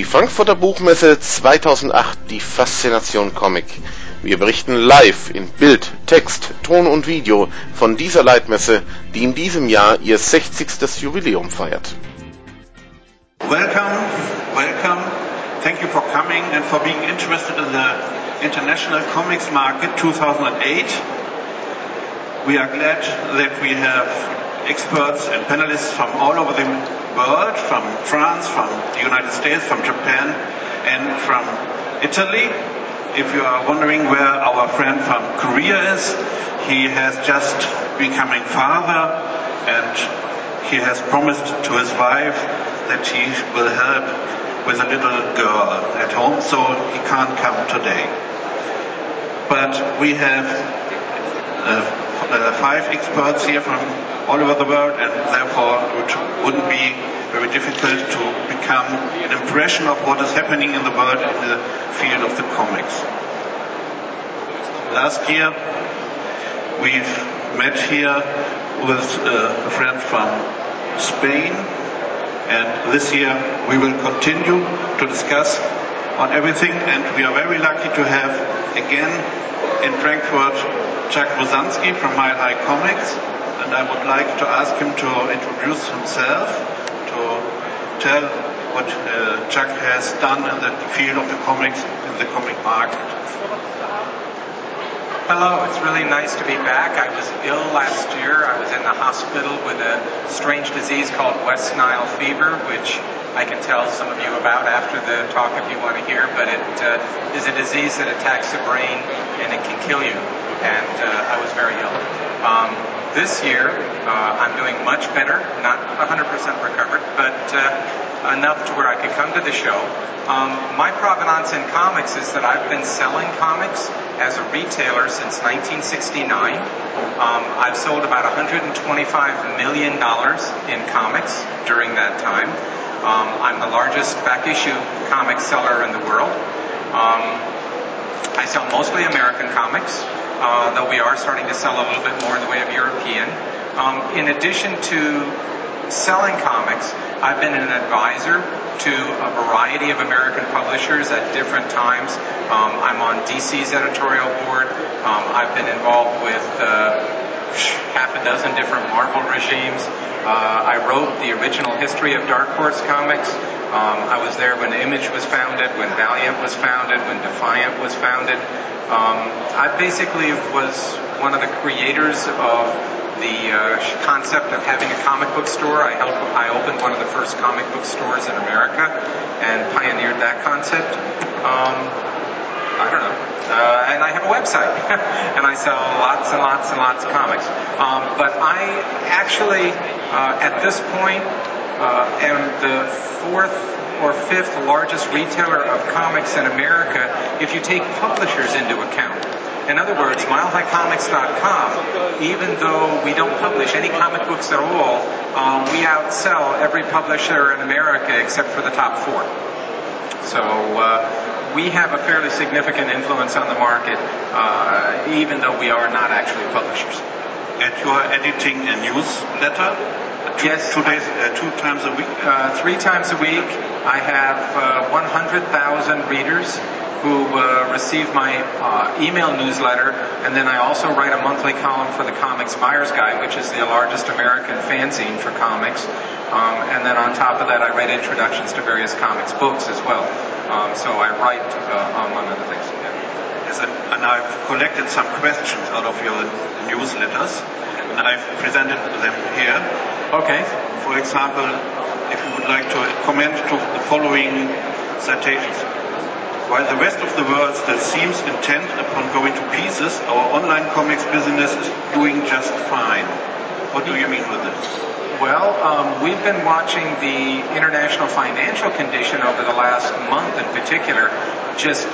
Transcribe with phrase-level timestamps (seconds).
[0.00, 3.66] Die Frankfurter Buchmesse 2008, die Faszination Comic.
[4.22, 9.68] Wir berichten live in Bild, Text, Ton und Video von dieser Leitmesse, die in diesem
[9.68, 11.02] Jahr ihr 60.
[11.02, 11.94] Jubiläum feiert.
[13.40, 13.98] Welcome,
[14.54, 15.02] welcome.
[15.62, 20.86] Thank you for coming and for being interested in the International Comics Market 2008.
[22.46, 23.02] We are glad
[23.36, 26.68] that we have experts and panelists from all over the
[27.16, 30.28] world, from France, from the United States, from Japan,
[30.86, 31.44] and from
[32.02, 32.48] Italy.
[33.18, 36.14] If you are wondering where our friend from Korea is,
[36.68, 37.56] he has just
[37.98, 39.12] becoming father
[39.66, 39.96] and
[40.70, 42.38] he has promised to his wife
[42.88, 44.06] that he will help
[44.66, 46.58] with a little girl at home, so
[46.92, 48.04] he can't come today.
[49.48, 51.82] But we have uh,
[52.30, 53.80] uh, five experts here from
[54.30, 56.10] all over the world, and therefore it
[56.46, 56.94] wouldn't be
[57.34, 58.86] very difficult to become
[59.26, 61.58] an impression of what is happening in the world in the
[61.98, 62.94] field of the comics.
[64.94, 65.50] Last year,
[66.78, 67.10] we've
[67.58, 68.22] met here
[68.86, 70.30] with uh, a friend from
[71.02, 71.50] Spain,
[72.54, 73.34] and this year
[73.68, 74.62] we will continue
[74.98, 75.58] to discuss
[76.22, 78.30] on everything, and we are very lucky to have
[78.78, 79.10] again
[79.82, 80.54] in Frankfurt
[81.10, 83.18] Chuck Rozanski from Mile High Comics,
[83.60, 86.48] and I would like to ask him to introduce himself,
[87.12, 87.20] to
[88.00, 88.24] tell
[88.72, 92.98] what uh, Chuck has done in the field of the comics, in the comic market.
[95.28, 96.96] Hello, it's really nice to be back.
[96.98, 98.48] I was ill last year.
[98.48, 102.98] I was in the hospital with a strange disease called West Nile fever, which
[103.36, 106.26] I can tell some of you about after the talk if you want to hear,
[106.34, 108.98] but it uh, is a disease that attacks the brain
[109.44, 110.18] and it can kill you
[110.62, 111.96] and uh, I was very ill.
[112.44, 112.70] Um,
[113.14, 113.68] this year,
[114.06, 116.30] uh, I'm doing much better, not 100%
[116.62, 119.76] recovered, but uh, enough to where I could come to the show.
[120.30, 123.90] Um, my provenance in comics is that I've been selling comics
[124.22, 126.54] as a retailer since 1969.
[127.18, 128.78] Um, I've sold about 125
[129.58, 132.46] million dollars in comics during that time.
[133.02, 134.76] Um, I'm the largest back issue
[135.08, 136.30] comic seller in the world.
[136.94, 137.24] Um,
[138.36, 140.04] I sell mostly American comics
[140.40, 142.72] uh, though we are starting to sell a little bit more in the way of
[142.72, 143.28] European.
[143.76, 145.00] Um, in addition to
[145.92, 152.16] selling comics, I've been an advisor to a variety of American publishers at different times.
[152.48, 154.72] Um, I'm on DC's editorial board.
[155.04, 156.96] Um, I've been involved with uh,
[157.92, 159.84] half a dozen different Marvel regimes.
[160.24, 163.28] Uh, I wrote the original history of Dark Horse Comics.
[163.70, 167.94] Um, I was there when Image was founded, when Valiant was founded, when Defiant was
[167.94, 168.34] founded.
[168.90, 170.74] Um, I basically was
[171.22, 172.66] one of the creators of
[173.22, 175.86] the uh, concept of having a comic book store.
[175.86, 178.90] I helped, I opened one of the first comic book stores in America
[179.46, 180.90] and pioneered that concept.
[181.46, 181.78] Um,
[182.82, 183.16] I don't know.
[183.54, 184.74] Uh, and I have a website,
[185.38, 187.46] and I sell lots and lots and lots of comics.
[187.78, 189.70] Um, but I actually,
[190.10, 191.22] uh, at this point,
[191.78, 192.90] uh, am the
[193.30, 193.54] fourth
[194.02, 199.22] or fifth largest retailer of comics in America if you take publishers into account.
[199.68, 205.64] In other words, milehighcomics.com, even though we don't publish any comic books at all, um,
[205.70, 209.22] we outsell every publisher in America except for the top four.
[210.26, 213.98] So uh, we have a fairly significant influence on the market,
[214.32, 216.98] uh, even though we are not actually publishers.
[217.60, 220.09] And you are editing a newsletter
[220.44, 220.74] yes.
[220.74, 222.08] Two days, uh, two times a week?
[222.22, 223.46] Uh, three times a week.
[223.82, 226.58] I have uh, 100,000 readers
[227.00, 231.88] who uh, receive my uh, email newsletter, and then I also write a monthly column
[231.96, 235.88] for the Comics Buyer's Guide, which is the largest American fanzine for comics.
[236.30, 239.80] Um, and then on top of that, I write introductions to various comics books as
[239.82, 240.04] well.
[240.52, 242.68] Um, so I write, uh, among other things.
[243.48, 246.20] Yes, and, and I've collected some questions out of your
[246.68, 247.40] newsletters,
[247.96, 249.89] and I've presented them here.
[250.10, 250.42] Okay.
[250.82, 251.46] For example,
[252.10, 254.50] if you would like to comment to the following
[254.98, 255.54] citations.
[256.50, 260.66] While the rest of the world still seems intent upon going to pieces, our online
[260.74, 263.06] comics business is doing just fine.
[263.70, 264.66] What do you mean with this?
[265.22, 271.14] Well, um, we've been watching the international financial condition over the last month in particular
[271.54, 271.86] just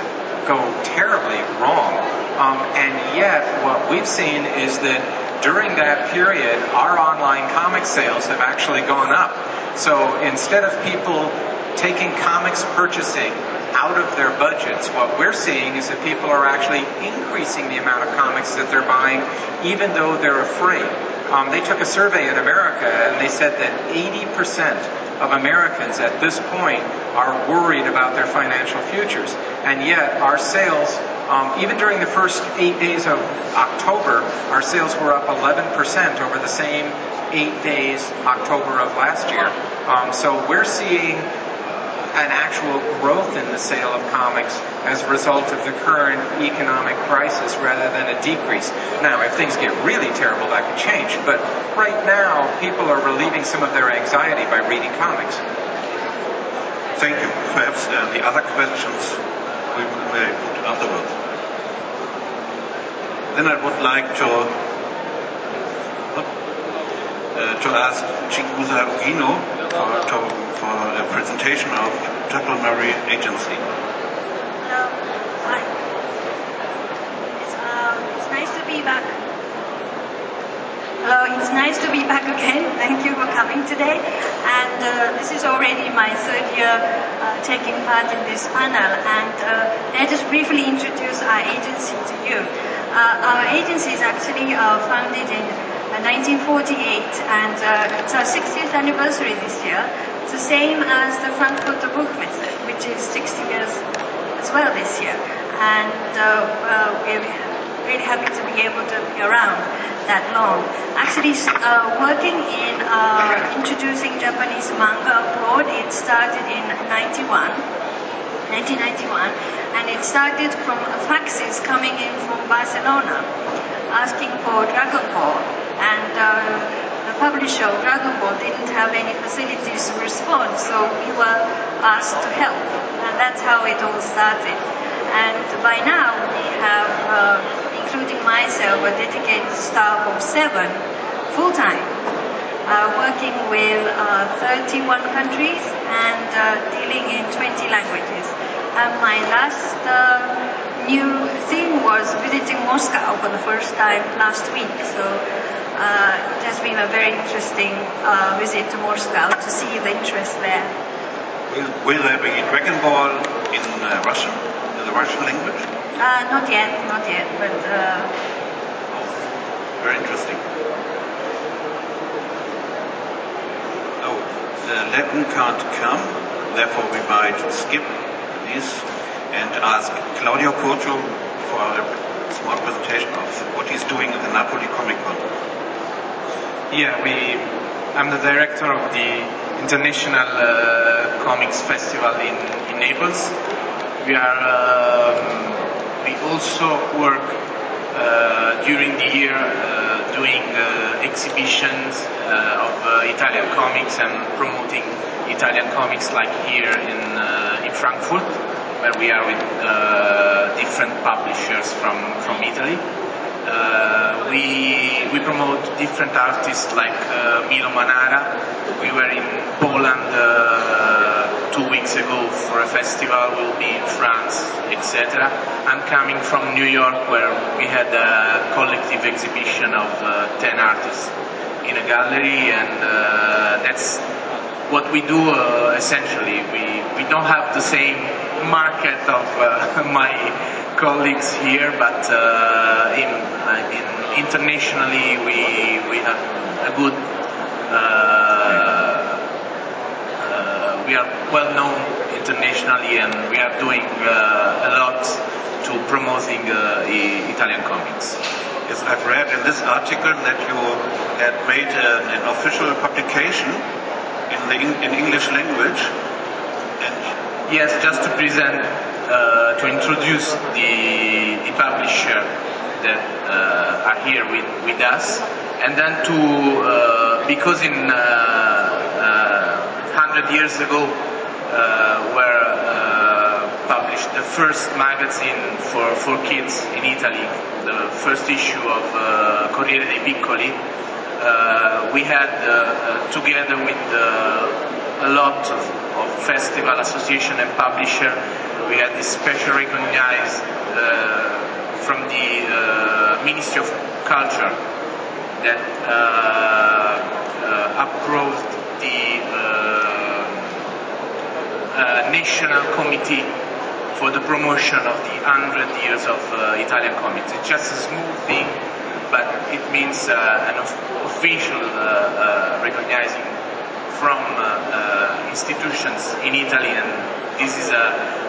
[0.48, 0.56] go
[0.96, 1.92] terribly wrong.
[2.40, 8.26] Um, and yet, what we've seen is that during that period, our online comic sales
[8.26, 9.34] have actually gone up.
[9.78, 11.30] So instead of people
[11.76, 13.32] taking comics purchasing
[13.76, 18.08] out of their budgets, what we're seeing is that people are actually increasing the amount
[18.08, 19.20] of comics that they're buying,
[19.66, 20.88] even though they're afraid.
[21.30, 24.78] um, they took a survey in America and they said that 80%
[25.20, 26.82] of Americans at this point
[27.16, 29.34] are worried about their financial futures.
[29.64, 30.94] And yet our sales,
[31.28, 33.18] um, even during the first eight days of
[33.54, 36.86] October, our sales were up 11% over the same
[37.32, 39.46] eight days October of last year.
[39.90, 41.16] Um, so we're seeing
[42.16, 44.56] an actual growth in the sale of comics
[44.88, 48.70] as a result of the current economic crisis rather than a decrease.
[49.04, 51.12] Now, if things get really terrible, that could change.
[51.28, 51.44] But
[51.76, 55.36] right now, people are relieving some of their anxiety by reading comics.
[56.96, 57.28] Thank you.
[57.52, 59.12] Perhaps uh, the other questions
[59.76, 59.84] we
[60.16, 61.05] may put afterwards.
[63.36, 64.28] Then I would like to
[67.36, 68.00] uh, to ask
[68.32, 69.36] Chigusa Ogino
[69.76, 70.16] for, to,
[70.56, 71.92] for a presentation of
[72.32, 73.52] Tuttle-Mori Agency.
[74.64, 74.88] Hello.
[75.52, 75.60] Hi.
[77.44, 79.04] It's, um, it's nice to be back.
[81.04, 82.64] Hello, it's nice to be back again.
[82.80, 84.00] Thank you for coming today.
[84.00, 88.96] And uh, this is already my third year uh, taking part in this panel.
[88.96, 92.75] And uh, let us briefly introduce our agency to you.
[92.96, 95.44] Uh, our agency is actually uh, founded in
[96.00, 96.80] 1948,
[97.28, 99.84] and uh, it's our 60th anniversary this year.
[100.24, 103.68] It's the same as the Frankfurter Buchmesse, which is 60 years
[104.40, 105.12] as well this year.
[105.12, 106.24] And uh,
[106.72, 107.20] uh, we're
[107.84, 109.60] really happy to be able to be around
[110.08, 110.64] that long.
[110.96, 117.85] Actually, uh, working in uh, introducing Japanese manga abroad, it started in 91.
[118.50, 119.30] 1991,
[119.78, 120.78] and it started from
[121.10, 123.24] faxes coming in from Barcelona
[123.96, 125.40] asking for Dragon Ball,
[125.80, 126.30] and uh,
[127.08, 131.40] the publisher of Dragon Ball didn't have any facilities to respond, so we were
[131.80, 132.60] asked to help,
[133.08, 134.58] and that's how it all started.
[135.16, 137.40] And by now we have, uh,
[137.80, 140.68] including myself, a dedicated staff of seven
[141.32, 141.80] full-time,
[142.68, 148.35] uh, working with uh, 31 countries and uh, dealing in 20 languages.
[148.76, 150.20] And my last uh,
[150.84, 151.08] new
[151.48, 154.68] thing was visiting Moscow for the first time last week.
[154.92, 157.72] So uh, it has been a very interesting
[158.04, 160.60] uh, visit to Moscow to see the interest there.
[161.56, 163.16] Will, will there be Dragon Ball
[163.56, 164.36] in uh, Russian,
[164.76, 165.62] in the Russian language?
[165.96, 167.56] Uh, not yet, not yet, but.
[167.64, 168.04] Uh,
[169.80, 170.36] very interesting.
[174.04, 174.20] Oh,
[174.68, 176.02] the Latin can't come,
[176.52, 177.84] therefore we might skip
[178.52, 178.66] this
[179.34, 179.90] and ask
[180.22, 180.96] Claudio Curcio
[181.50, 185.16] for a small presentation of what he's doing at the Napoli Comic Con.
[186.72, 187.38] Yeah, we.
[187.96, 189.08] I'm the director of the
[189.62, 192.34] International uh, Comics Festival in,
[192.72, 193.30] in Naples.
[194.06, 194.38] We are.
[194.44, 195.46] Um,
[196.04, 196.68] we also
[197.00, 197.22] work
[197.96, 201.94] uh, during the year uh, doing uh, exhibitions
[202.28, 204.84] uh, of uh, Italian comics and promoting
[205.34, 207.00] Italian comics, like here in
[207.66, 208.22] in Frankfurt
[208.80, 212.78] where we are with uh, different publishers from, from Italy.
[213.48, 218.38] Uh, we, we promote different artists like uh, Milo Manara.
[218.80, 219.24] We were in
[219.58, 220.02] Poland
[221.56, 223.32] two weeks ago for a festival.
[223.32, 224.44] We'll be in France,
[224.76, 225.24] etc.
[225.64, 231.08] I'm coming from New York where we had a collective exhibition of uh, 10 artists
[231.64, 233.98] in a gallery and uh, that's
[234.70, 235.30] what we do
[235.74, 236.42] essentially.
[236.52, 236.64] We,
[236.96, 237.96] we don't have the same
[238.50, 240.12] market of uh, my
[240.76, 243.08] colleagues here, but uh, in,
[243.72, 243.84] in,
[244.24, 245.38] internationally we
[245.90, 246.20] we have
[246.66, 246.94] a good.
[247.70, 248.22] Uh,
[250.86, 251.74] we are well known
[252.14, 255.02] internationally, and we are doing a lot
[255.66, 256.40] to promoting
[257.34, 258.14] Italian comics.
[258.70, 260.58] Yes, I've read in this article that you
[261.18, 263.50] had made an, an official publication
[264.34, 265.80] in the in English language.
[266.82, 272.18] And Yes, just to present, uh, to introduce the, the publisher
[272.82, 272.98] that
[273.30, 275.20] uh, are here with, with us,
[275.62, 276.16] and then to,
[276.66, 277.94] uh, because in 100
[279.94, 285.38] uh, years ago uh, were uh, published the first magazine
[285.70, 287.22] for, for kids in Italy,
[287.62, 288.82] the first issue of
[289.54, 290.50] Corriere dei Piccoli,
[291.92, 292.30] we had
[293.12, 293.80] together with
[295.00, 295.60] a lot of,
[295.96, 298.10] of, festival association and publisher.
[298.68, 303.68] We had this special recognized uh, from the uh, Ministry of
[304.04, 304.50] Culture
[305.44, 305.92] that uh,
[307.46, 308.48] uh approved
[308.80, 309.36] the uh,
[311.76, 313.22] uh, National Committee
[314.00, 316.18] for the promotion of the 100 years of
[316.58, 317.32] Italian comics.
[317.32, 318.46] It's just a small thing
[319.10, 320.14] but it means uh,
[320.50, 320.56] an
[321.06, 323.24] official uh, recognizing
[324.00, 324.18] from
[325.32, 326.88] institutions in Italy, and
[327.40, 327.86] this is a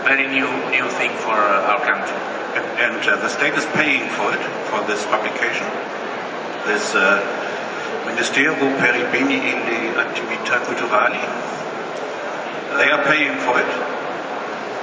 [0.07, 2.15] very new new thing for our country.
[2.55, 5.67] And, and the state is paying for it for this publication.
[6.65, 6.95] This
[8.07, 11.19] Ministero per i beni e le attività culturali.
[12.77, 13.67] They are paying for it.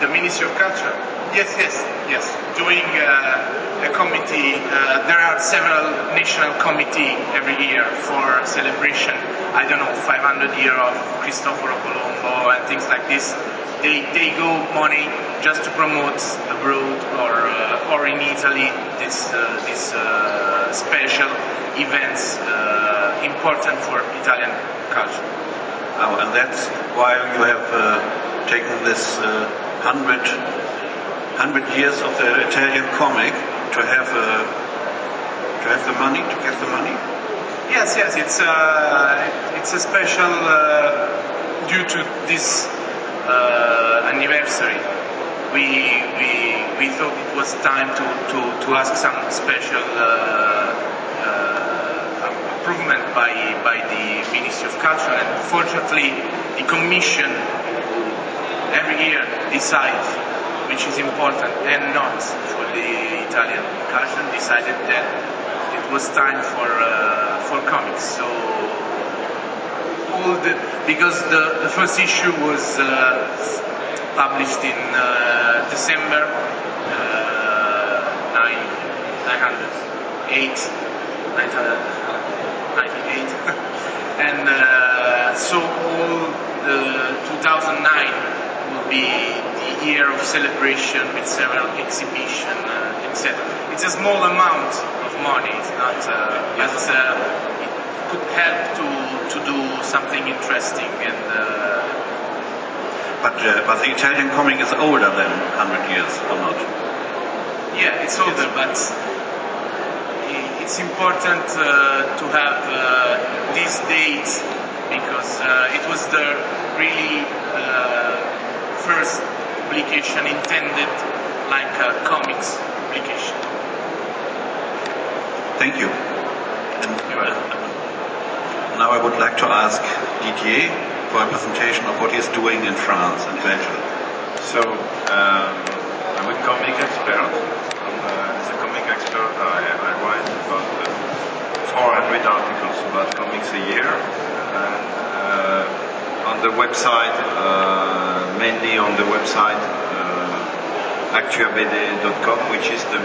[0.00, 0.92] The Ministry of Culture.
[1.32, 2.36] Yes, yes, yes.
[2.56, 4.56] Doing uh, a committee.
[4.56, 9.12] Uh, there are several national committee every year for celebration.
[9.52, 13.36] I don't know, 500 year of Cristoforo Colombo and things like this.
[13.84, 15.04] They they go money
[15.44, 16.16] just to promote
[16.48, 21.28] abroad or uh, or in Italy this uh, this uh, special
[21.76, 24.52] events uh, important for Italian
[24.96, 25.28] culture.
[26.00, 27.64] Oh, and that's why you have
[28.48, 29.20] taken this
[29.84, 30.24] hundred
[31.36, 33.34] hundred years of the Italian comic
[33.74, 36.94] to have to have the money to get the money.
[37.74, 41.98] Yes, yes, it's uh, it's a special uh, due to
[42.30, 42.66] this
[43.26, 44.78] uh, anniversary.
[45.50, 45.66] We
[46.20, 46.30] we
[46.78, 49.82] we thought it was time to to, to ask some special
[52.64, 53.28] improvement by
[53.60, 56.08] by the Ministry of Culture, and fortunately,
[56.56, 57.28] the Commission
[58.72, 59.20] every year
[59.52, 60.08] decides
[60.72, 62.16] which is important and not
[62.74, 63.62] the Italian
[63.94, 65.06] culture, decided that
[65.78, 68.02] it was time for uh, for comics.
[68.18, 68.26] So
[70.14, 70.54] all the
[70.86, 72.84] because the, the first issue was uh,
[74.16, 80.58] published in uh, December uh, 908,
[81.38, 86.18] 998, and uh, so all
[86.66, 86.78] the
[87.42, 88.06] 2009
[88.70, 89.04] will be
[89.86, 93.36] year of celebration with several exhibitions, uh, etc.
[93.72, 94.72] It's a small amount
[95.06, 95.52] of money.
[95.52, 97.70] It's not, uh, but uh, it
[98.10, 98.88] could help to
[99.34, 101.20] to do something interesting and.
[101.28, 101.74] Uh,
[103.24, 106.58] but uh, but the Italian comic is older than 100 years, or not?
[107.72, 108.76] Yeah, it's older, but
[110.64, 114.40] it's important uh, to have uh, these dates
[114.88, 116.24] because uh, it was the
[116.80, 117.20] really
[118.84, 119.20] first
[119.64, 120.90] publication intended
[121.48, 123.36] like a comics publication.
[125.58, 125.88] Thank you.
[125.88, 126.92] And
[128.78, 129.80] now I would like to ask
[130.20, 130.68] Didier
[131.10, 133.78] for a presentation of what he's doing in France and Belgium.
[134.50, 135.54] So, um,
[136.18, 137.30] I'm a comic expert.
[137.30, 140.92] And, uh, as a comic expert, I, I write about uh,
[141.70, 143.88] 400 articles about comics a year.
[143.88, 144.84] And,
[145.22, 145.63] uh,
[146.24, 153.00] on the website, uh, mainly on the website uh, actuabd.com, which is the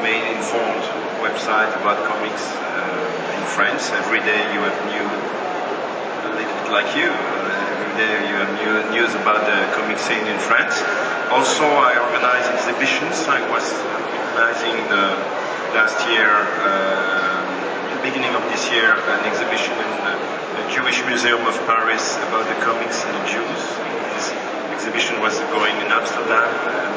[0.00, 0.82] main informed
[1.20, 3.92] website about comics uh, in France.
[3.92, 8.74] Every day you have new, a little bit like you, every day you have new
[8.96, 10.80] news about the comic scene in France.
[11.28, 13.28] Also, I organize exhibitions.
[13.28, 15.20] I was organizing the
[15.76, 16.32] last year,
[16.64, 20.41] uh, beginning of this year, an exhibition in
[20.72, 23.60] Jewish Museum of Paris about the comics and the Jews
[24.16, 24.32] This
[24.72, 26.92] exhibition was going in Amsterdam and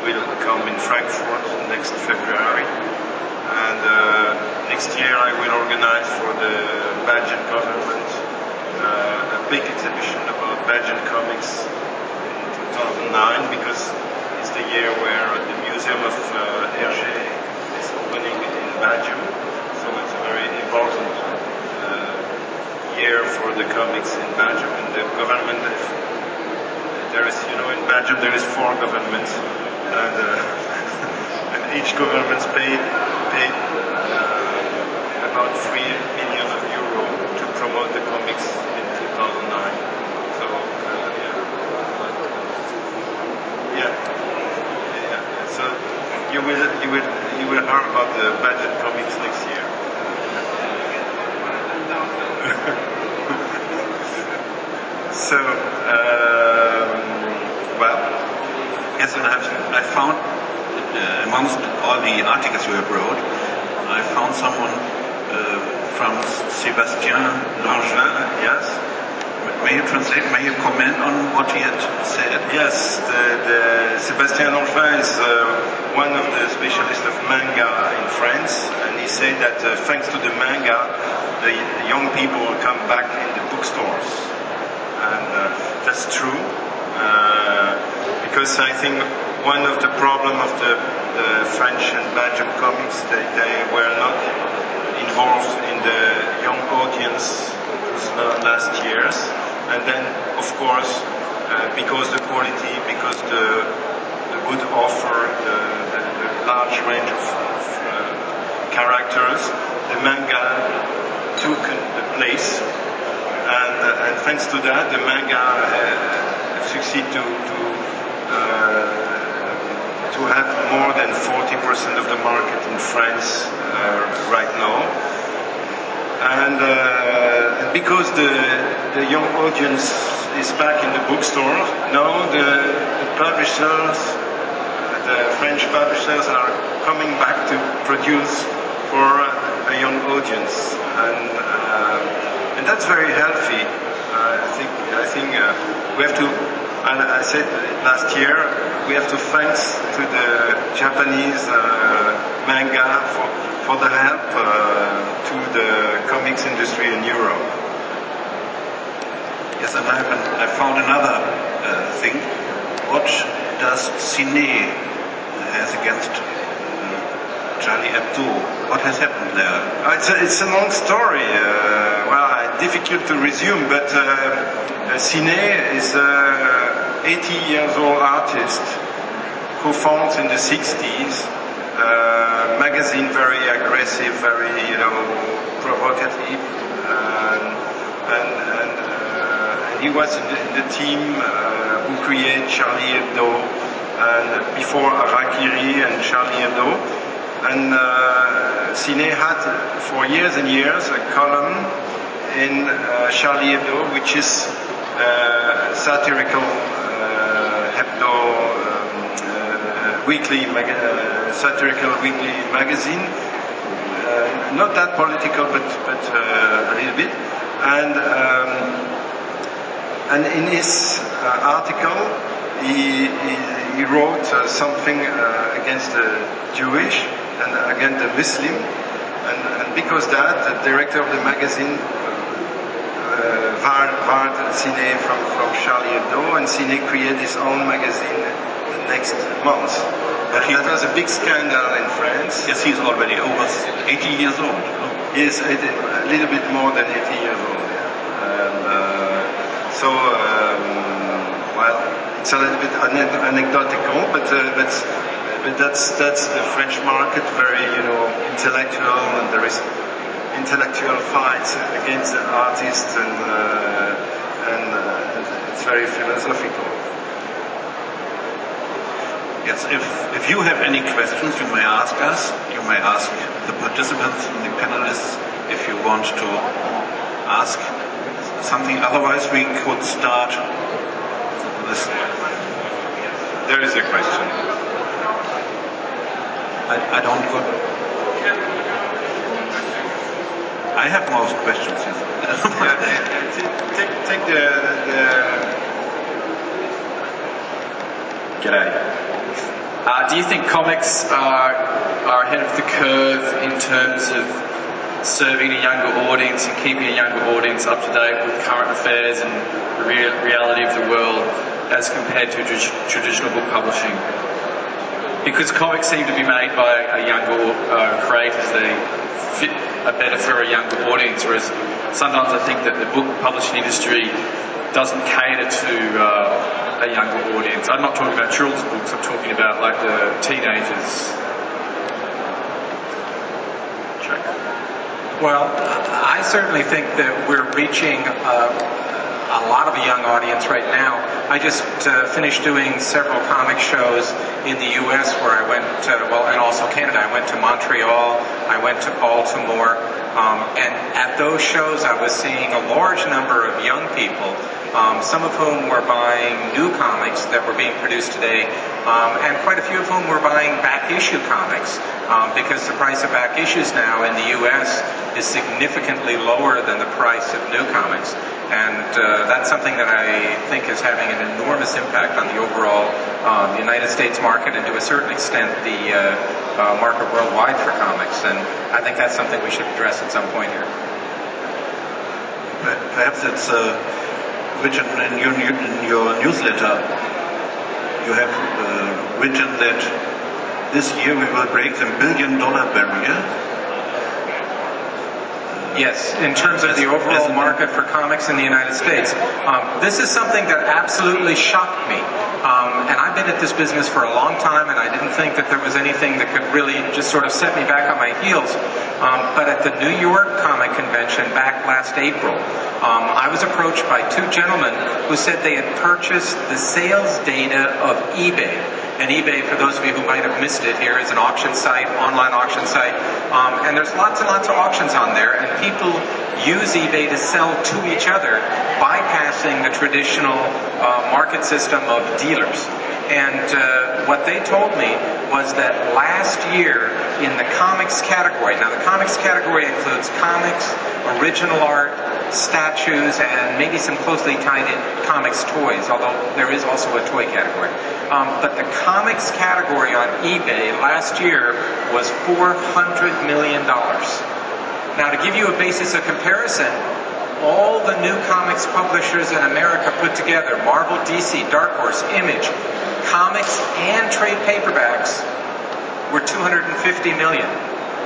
[0.00, 2.64] will come in Frankfurt next February.
[2.64, 4.32] And uh,
[4.72, 6.56] next year I will organize for the
[7.04, 8.08] Belgian government
[8.80, 13.12] uh, a big exhibition about Belgian comics in 2009
[13.60, 13.92] because
[14.40, 17.12] it's the year where the Museum of uh, Hergé
[17.76, 19.20] is opening in Belgium.
[19.84, 21.37] So it's very important
[22.98, 25.62] year for the comics in Belgium and the government
[27.12, 30.28] there is, you know, in Belgium there is four governments, and, uh,
[31.56, 32.78] and each government paid
[33.32, 37.02] paid uh, about three million of euro
[37.40, 38.84] to promote the comics in
[39.18, 39.50] 2009.
[40.38, 41.10] So uh,
[43.74, 43.88] yeah.
[43.88, 43.92] yeah,
[45.10, 45.48] yeah.
[45.56, 45.64] So
[46.30, 47.08] you will you will
[47.40, 49.67] you will hear about the Belgian comics next year.
[55.18, 55.38] So.
[55.90, 57.08] Um,
[57.78, 57.98] well,
[58.98, 63.18] yes, and I've, I found uh, amongst all the articles you have wrote,
[63.86, 64.74] I found someone
[65.30, 65.62] uh,
[65.94, 66.18] from
[66.50, 67.22] Sébastien
[67.62, 68.10] Langevin,
[68.42, 68.66] yes.
[69.62, 72.38] May you translate, may you comment on what he had said?
[72.54, 73.62] Yes, the, the
[74.02, 79.38] Sébastien Langevin is uh, one of the specialists of manga in France, and he said
[79.38, 80.78] that uh, thanks to the manga,
[81.42, 84.28] the, the young people come back in the bookstores.
[85.14, 85.48] And uh,
[85.84, 86.40] that's true.
[86.98, 87.74] Uh,
[88.28, 89.00] because I think
[89.44, 94.14] one of the problem of the the French and Belgian comics, they, they were not
[95.02, 96.02] involved in the
[96.46, 97.50] young audience
[98.46, 99.18] last years.
[99.74, 100.06] And then,
[100.38, 101.02] of course,
[101.50, 103.66] uh, because the quality, because the,
[104.30, 105.58] the good offer, the,
[105.90, 109.42] the, the large range of, of uh, characters,
[109.90, 110.46] the manga
[111.42, 111.58] took
[111.98, 112.62] the place.
[113.48, 117.58] And, uh, and thanks to that, the manga uh, succeed to, to
[118.28, 119.08] uh,
[120.18, 124.02] to have more than 40% of the market in France uh,
[124.34, 124.82] right now.
[126.42, 128.26] And uh, because the,
[128.98, 129.94] the young audience
[130.42, 131.62] is back in the bookstore,
[131.94, 132.48] now the,
[132.98, 133.98] the publishers,
[135.06, 136.50] the French publishers are
[136.84, 138.42] coming back to produce
[138.90, 139.08] for
[139.70, 140.74] a young audience.
[140.98, 143.62] And, uh, and that's very healthy.
[144.10, 145.54] Uh, I think, I think uh,
[145.96, 146.26] we have to
[146.86, 147.44] and I said
[147.84, 148.38] last year,
[148.86, 150.28] we have to thanks to the
[150.78, 152.14] Japanese uh,
[152.46, 153.26] manga for,
[153.66, 154.46] for the help uh,
[155.28, 157.42] to the comics industry in Europe.
[159.60, 160.00] Yes, and I,
[160.40, 162.16] I found another uh, thing.
[162.88, 163.04] What
[163.60, 164.70] does Siné
[165.52, 166.14] has against
[167.60, 168.57] Charlie Hebdo?
[168.68, 169.48] What has happened there?
[169.84, 171.24] Uh, it's, a, it's a long story.
[171.24, 172.28] Uh, well,
[172.60, 178.60] difficult to resume, but uh, Siné is a 80 years old artist
[179.62, 181.24] who found in the 60s
[181.78, 184.92] uh, magazine very aggressive, very you know
[185.62, 186.40] provocative,
[186.90, 187.44] and,
[188.10, 192.90] and, and, uh, and he was in the, in the team uh, who created Charlie
[192.90, 193.32] Hebdo
[193.98, 196.97] and before Harakiri and Charlie Hebdo.
[197.38, 199.38] And uh, Siné had
[199.90, 201.54] for years and years a column
[202.36, 204.46] in uh, Charlie Hebdo, which is
[204.98, 206.42] uh, satirical
[207.78, 212.98] Hebdo um, uh, weekly uh, satirical weekly magazine.
[212.98, 217.14] Uh, not that political, but but a little bit.
[217.62, 218.50] And um,
[220.10, 221.98] and in his article,
[222.66, 223.34] he, he,
[223.76, 224.98] he wrote something
[225.60, 226.08] against the
[226.54, 227.04] Jewish
[227.42, 228.54] and against the Muslim.
[228.54, 231.78] And, and, because that, the director of the magazine
[233.14, 233.58] uh,
[234.58, 238.26] Siné from, from Charlie Hebdo, and Siné created his own magazine
[238.74, 239.14] the next
[239.46, 239.70] month.
[240.34, 242.48] But that was a big scandal in France.
[242.50, 243.46] Yes, he's already over
[243.86, 244.58] 80 years old.
[245.14, 245.54] He is a
[246.10, 247.70] little bit more than 80 years old.
[248.28, 249.22] And, uh,
[249.78, 251.78] so, um, well,
[252.18, 253.78] it's a little bit anecdotal,
[254.10, 254.72] but, uh, but,
[255.42, 259.58] but that's, that's the French market, very, you know, intellectual, and there is
[260.38, 266.64] intellectual fights against the artists and, uh, and uh, it's very philosophical.
[269.48, 269.82] Yes, if,
[270.14, 272.30] if you have any questions, you may ask us.
[272.52, 273.08] You may ask
[273.46, 275.16] the participants, and the panelists,
[275.50, 276.28] if you want to
[277.32, 277.58] ask
[278.44, 278.76] something.
[278.78, 280.30] Otherwise, we could start
[281.66, 281.86] this.
[283.48, 284.57] There is a question.
[286.68, 287.40] I, I don't go.
[290.76, 291.80] I have most questions.
[291.80, 292.76] yeah,
[293.74, 294.52] take, take the,
[294.86, 295.48] the
[298.44, 298.68] G'day.
[299.86, 301.54] Uh, do you think comics are,
[302.06, 304.28] are ahead of the curve in terms of
[305.04, 309.18] serving a younger audience and keeping a younger audience up to date with current affairs
[309.18, 309.32] and
[309.80, 311.24] the real reality of the world
[311.72, 312.44] as compared to
[312.88, 314.27] traditional book publishing?
[315.24, 318.70] Because comics seem to be made by a younger uh, creators, they
[319.38, 319.50] fit
[319.86, 321.24] are better for a younger audience.
[321.24, 321.46] Whereas
[321.96, 324.06] sometimes I think that the book publishing industry
[324.74, 327.68] doesn't cater to uh, a younger audience.
[327.68, 328.92] I'm not talking about children's books.
[328.92, 331.10] I'm talking about like the teenagers.
[334.04, 334.22] Check.
[335.22, 337.98] Well, I certainly think that we're reaching.
[338.06, 338.77] Uh,
[339.28, 340.96] a lot of a young audience right now.
[341.28, 344.08] I just uh, finished doing several comic shows
[344.48, 345.12] in the U.S.
[345.20, 346.96] where I went, to, well, and also Canada.
[346.96, 348.16] I went to Montreal,
[348.48, 349.76] I went to Baltimore,
[350.16, 354.32] um, and at those shows I was seeing a large number of young people,
[354.72, 358.48] um, some of whom were buying new comics that were being produced today,
[358.88, 361.76] um, and quite a few of whom were buying back issue comics,
[362.08, 364.80] um, because the price of back issues now in the U.S.
[365.20, 368.16] is significantly lower than the price of new comics.
[368.48, 372.88] And uh, that's something that I think is having an enormous impact on the overall
[373.28, 376.16] uh, United States market and to a certain extent the uh,
[376.56, 378.24] uh, market worldwide for comics.
[378.24, 378.40] And
[378.72, 380.64] I think that's something we should address at some point here.
[382.96, 383.76] Perhaps it's uh,
[384.64, 386.80] written in your, in your newsletter.
[388.08, 389.78] You have uh, written that
[390.72, 393.16] this year we will break the billion dollar barrier.
[395.78, 399.14] Yes, in terms of the overall market for comics in the United States.
[399.46, 402.02] Um, this is something that absolutely shocked me.
[402.42, 405.36] Um, and I've been at this business for a long time, and I didn't think
[405.36, 408.10] that there was anything that could really just sort of set me back on my
[408.26, 408.50] heels.
[408.98, 412.34] Um, but at the New York Comic Convention back last April,
[412.82, 414.74] um, I was approached by two gentlemen
[415.06, 419.84] who said they had purchased the sales data of eBay and eBay, for those of
[419.86, 422.94] you who might have missed it here, is an auction site, online auction site.
[423.30, 425.94] Um, and there's lots and lots of auctions on there, and people
[426.42, 428.42] use eBay to sell to each other,
[428.82, 432.66] bypassing the traditional uh, market system of dealers.
[433.06, 434.90] And uh, what they told me
[435.30, 436.90] was that last year
[437.22, 440.74] in the comics category, now the comics category includes comics,
[441.22, 441.94] original art,
[442.34, 447.24] statues, and maybe some closely tied in comics toys, although there is also a toy
[447.30, 447.70] category.
[448.08, 451.52] Um, but the comics category on eBay last year
[451.92, 453.66] was $400 million.
[454.96, 456.72] Now, to give you a basis of comparison,
[457.44, 462.48] all the new comics publishers in America put together, Marvel, DC, Dark Horse, Image,
[463.12, 465.20] comics and trade paperbacks
[466.10, 467.46] were 250 million.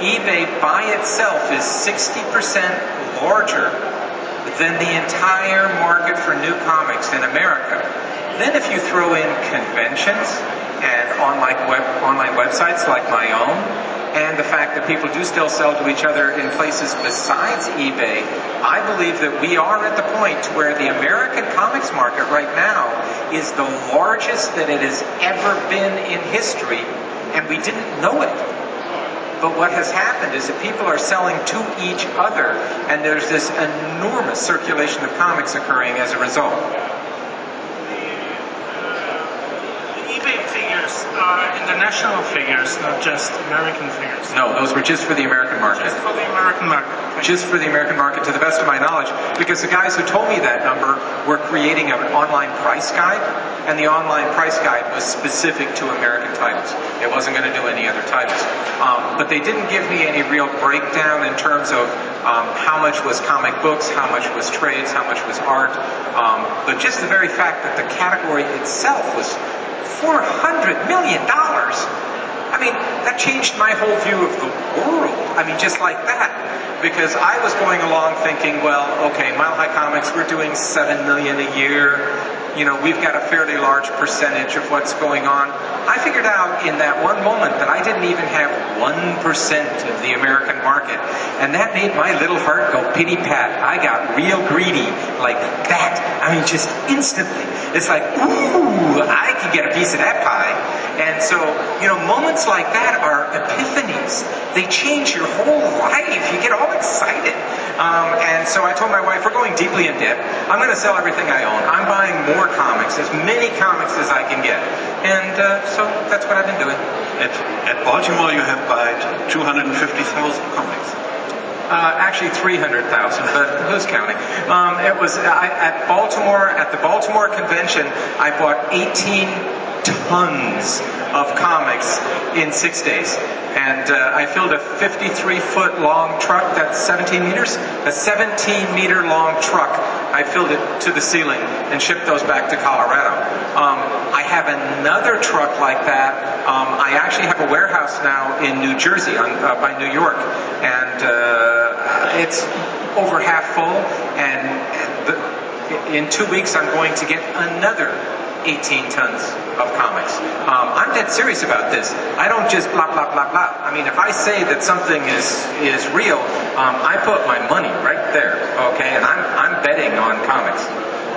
[0.02, 3.70] eBay by itself is 60% larger
[4.58, 7.78] than the entire market for new comics in America.
[8.38, 10.28] Then if you throw in conventions
[10.82, 13.56] and online web, online websites like my own,
[14.12, 18.20] and the fact that people do still sell to each other in places besides eBay,
[18.60, 22.92] I believe that we are at the point where the American comics market right now
[23.32, 23.64] is the
[23.96, 26.84] largest that it has ever been in history,
[27.32, 28.36] and we didn't know it.
[29.40, 32.52] But what has happened is that people are selling to each other,
[32.92, 36.54] and there's this enormous circulation of comics occurring as a result.
[40.12, 44.28] eBay figures are international figures, not just American figures.
[44.36, 45.84] No, those were just for the American market.
[45.84, 47.24] Just for the American market.
[47.24, 50.04] Just for the American market, to the best of my knowledge, because the guys who
[50.04, 53.20] told me that number were creating an online price guide,
[53.68, 56.74] and the online price guide was specific to American titles.
[57.00, 58.42] It wasn't going to do any other titles.
[58.82, 61.86] Um, but they didn't give me any real breakdown in terms of
[62.26, 65.70] um, how much was comic books, how much was trades, how much was art.
[66.18, 69.30] Um, but just the very fact that the category itself was
[70.00, 71.20] $400 million.
[72.52, 72.76] I mean,
[73.08, 74.50] that changed my whole view of the
[74.84, 75.16] world.
[75.40, 76.30] I mean, just like that.
[76.82, 81.40] Because I was going along thinking, well, okay, Mile High Comics, we're doing seven million
[81.40, 82.12] a year.
[82.56, 85.48] You know, we've got a fairly large percentage of what's going on.
[85.88, 89.24] I figured out in that one moment that I didn't even have 1%
[89.88, 91.00] of the American market.
[91.40, 93.56] And that made my little heart go pity pat.
[93.64, 94.84] I got real greedy
[95.16, 95.40] like
[95.72, 95.96] that.
[96.20, 97.48] I mean, just instantly.
[97.72, 100.52] It's like, ooh, I can get a piece of that pie.
[101.00, 101.40] And so,
[101.80, 104.28] you know, moments like that are epiphanies.
[104.52, 106.20] They change your whole life.
[106.30, 107.32] You get all excited.
[107.80, 110.20] Um, and so I told my wife, we're going deeply in debt.
[110.52, 111.62] I'm going to sell everything I own.
[111.64, 114.58] I'm buying more comics, as many comics as I can get.
[115.02, 116.78] And uh, so that's what I've been doing.
[117.22, 117.30] At,
[117.68, 119.74] at Baltimore, you have bought 250,000
[120.54, 120.88] comics.
[121.72, 122.84] Uh, actually 300,000,
[123.32, 124.16] but who's counting?
[124.50, 127.86] Um, it was I, at Baltimore, at the Baltimore convention,
[128.20, 130.80] I bought 18 tons
[131.12, 131.98] of comics
[132.36, 133.16] in six days.
[133.52, 139.02] And uh, I filled a 53 foot long truck, that's 17 meters, a 17 meter
[139.02, 139.70] long truck.
[140.12, 143.12] I filled it to the ceiling and shipped those back to Colorado.
[143.56, 143.78] Um,
[144.12, 146.48] I have another truck like that.
[146.48, 150.16] Um, I actually have a warehouse now in New Jersey, on, uh, by New York,
[150.16, 152.42] and uh, it's
[152.96, 153.76] over half full.
[154.16, 154.48] And
[155.06, 157.92] the, in two weeks, I'm going to get another
[158.44, 159.22] 18 tons
[159.60, 160.16] of comics.
[160.48, 161.92] Um, I'm dead serious about this.
[162.18, 163.48] I don't just blah blah blah blah.
[163.62, 165.26] I mean, if I say that something is
[165.62, 166.18] is real,
[166.58, 168.38] um, I put my money right there.
[168.74, 170.66] Okay, and I'm I'm betting on comics.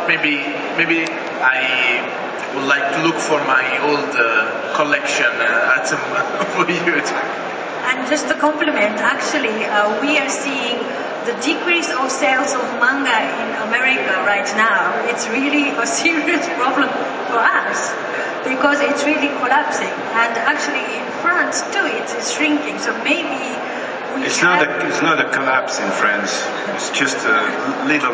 [0.07, 0.41] Maybe
[0.77, 1.05] maybe
[1.41, 5.99] I would like to look for my old uh, collection uh, at some
[6.55, 6.95] for you.
[7.85, 10.79] And just a compliment, actually, uh, we are seeing
[11.25, 16.89] the decrease of sales of manga in America right now, it's really a serious problem
[17.33, 17.89] for us
[18.45, 19.89] because it's really collapsing.
[20.13, 22.77] And actually in France too, it is shrinking.
[22.77, 23.41] So maybe
[24.13, 26.45] we It's not a it's not a collapse in France.
[26.77, 27.41] It's just a
[27.89, 28.13] little.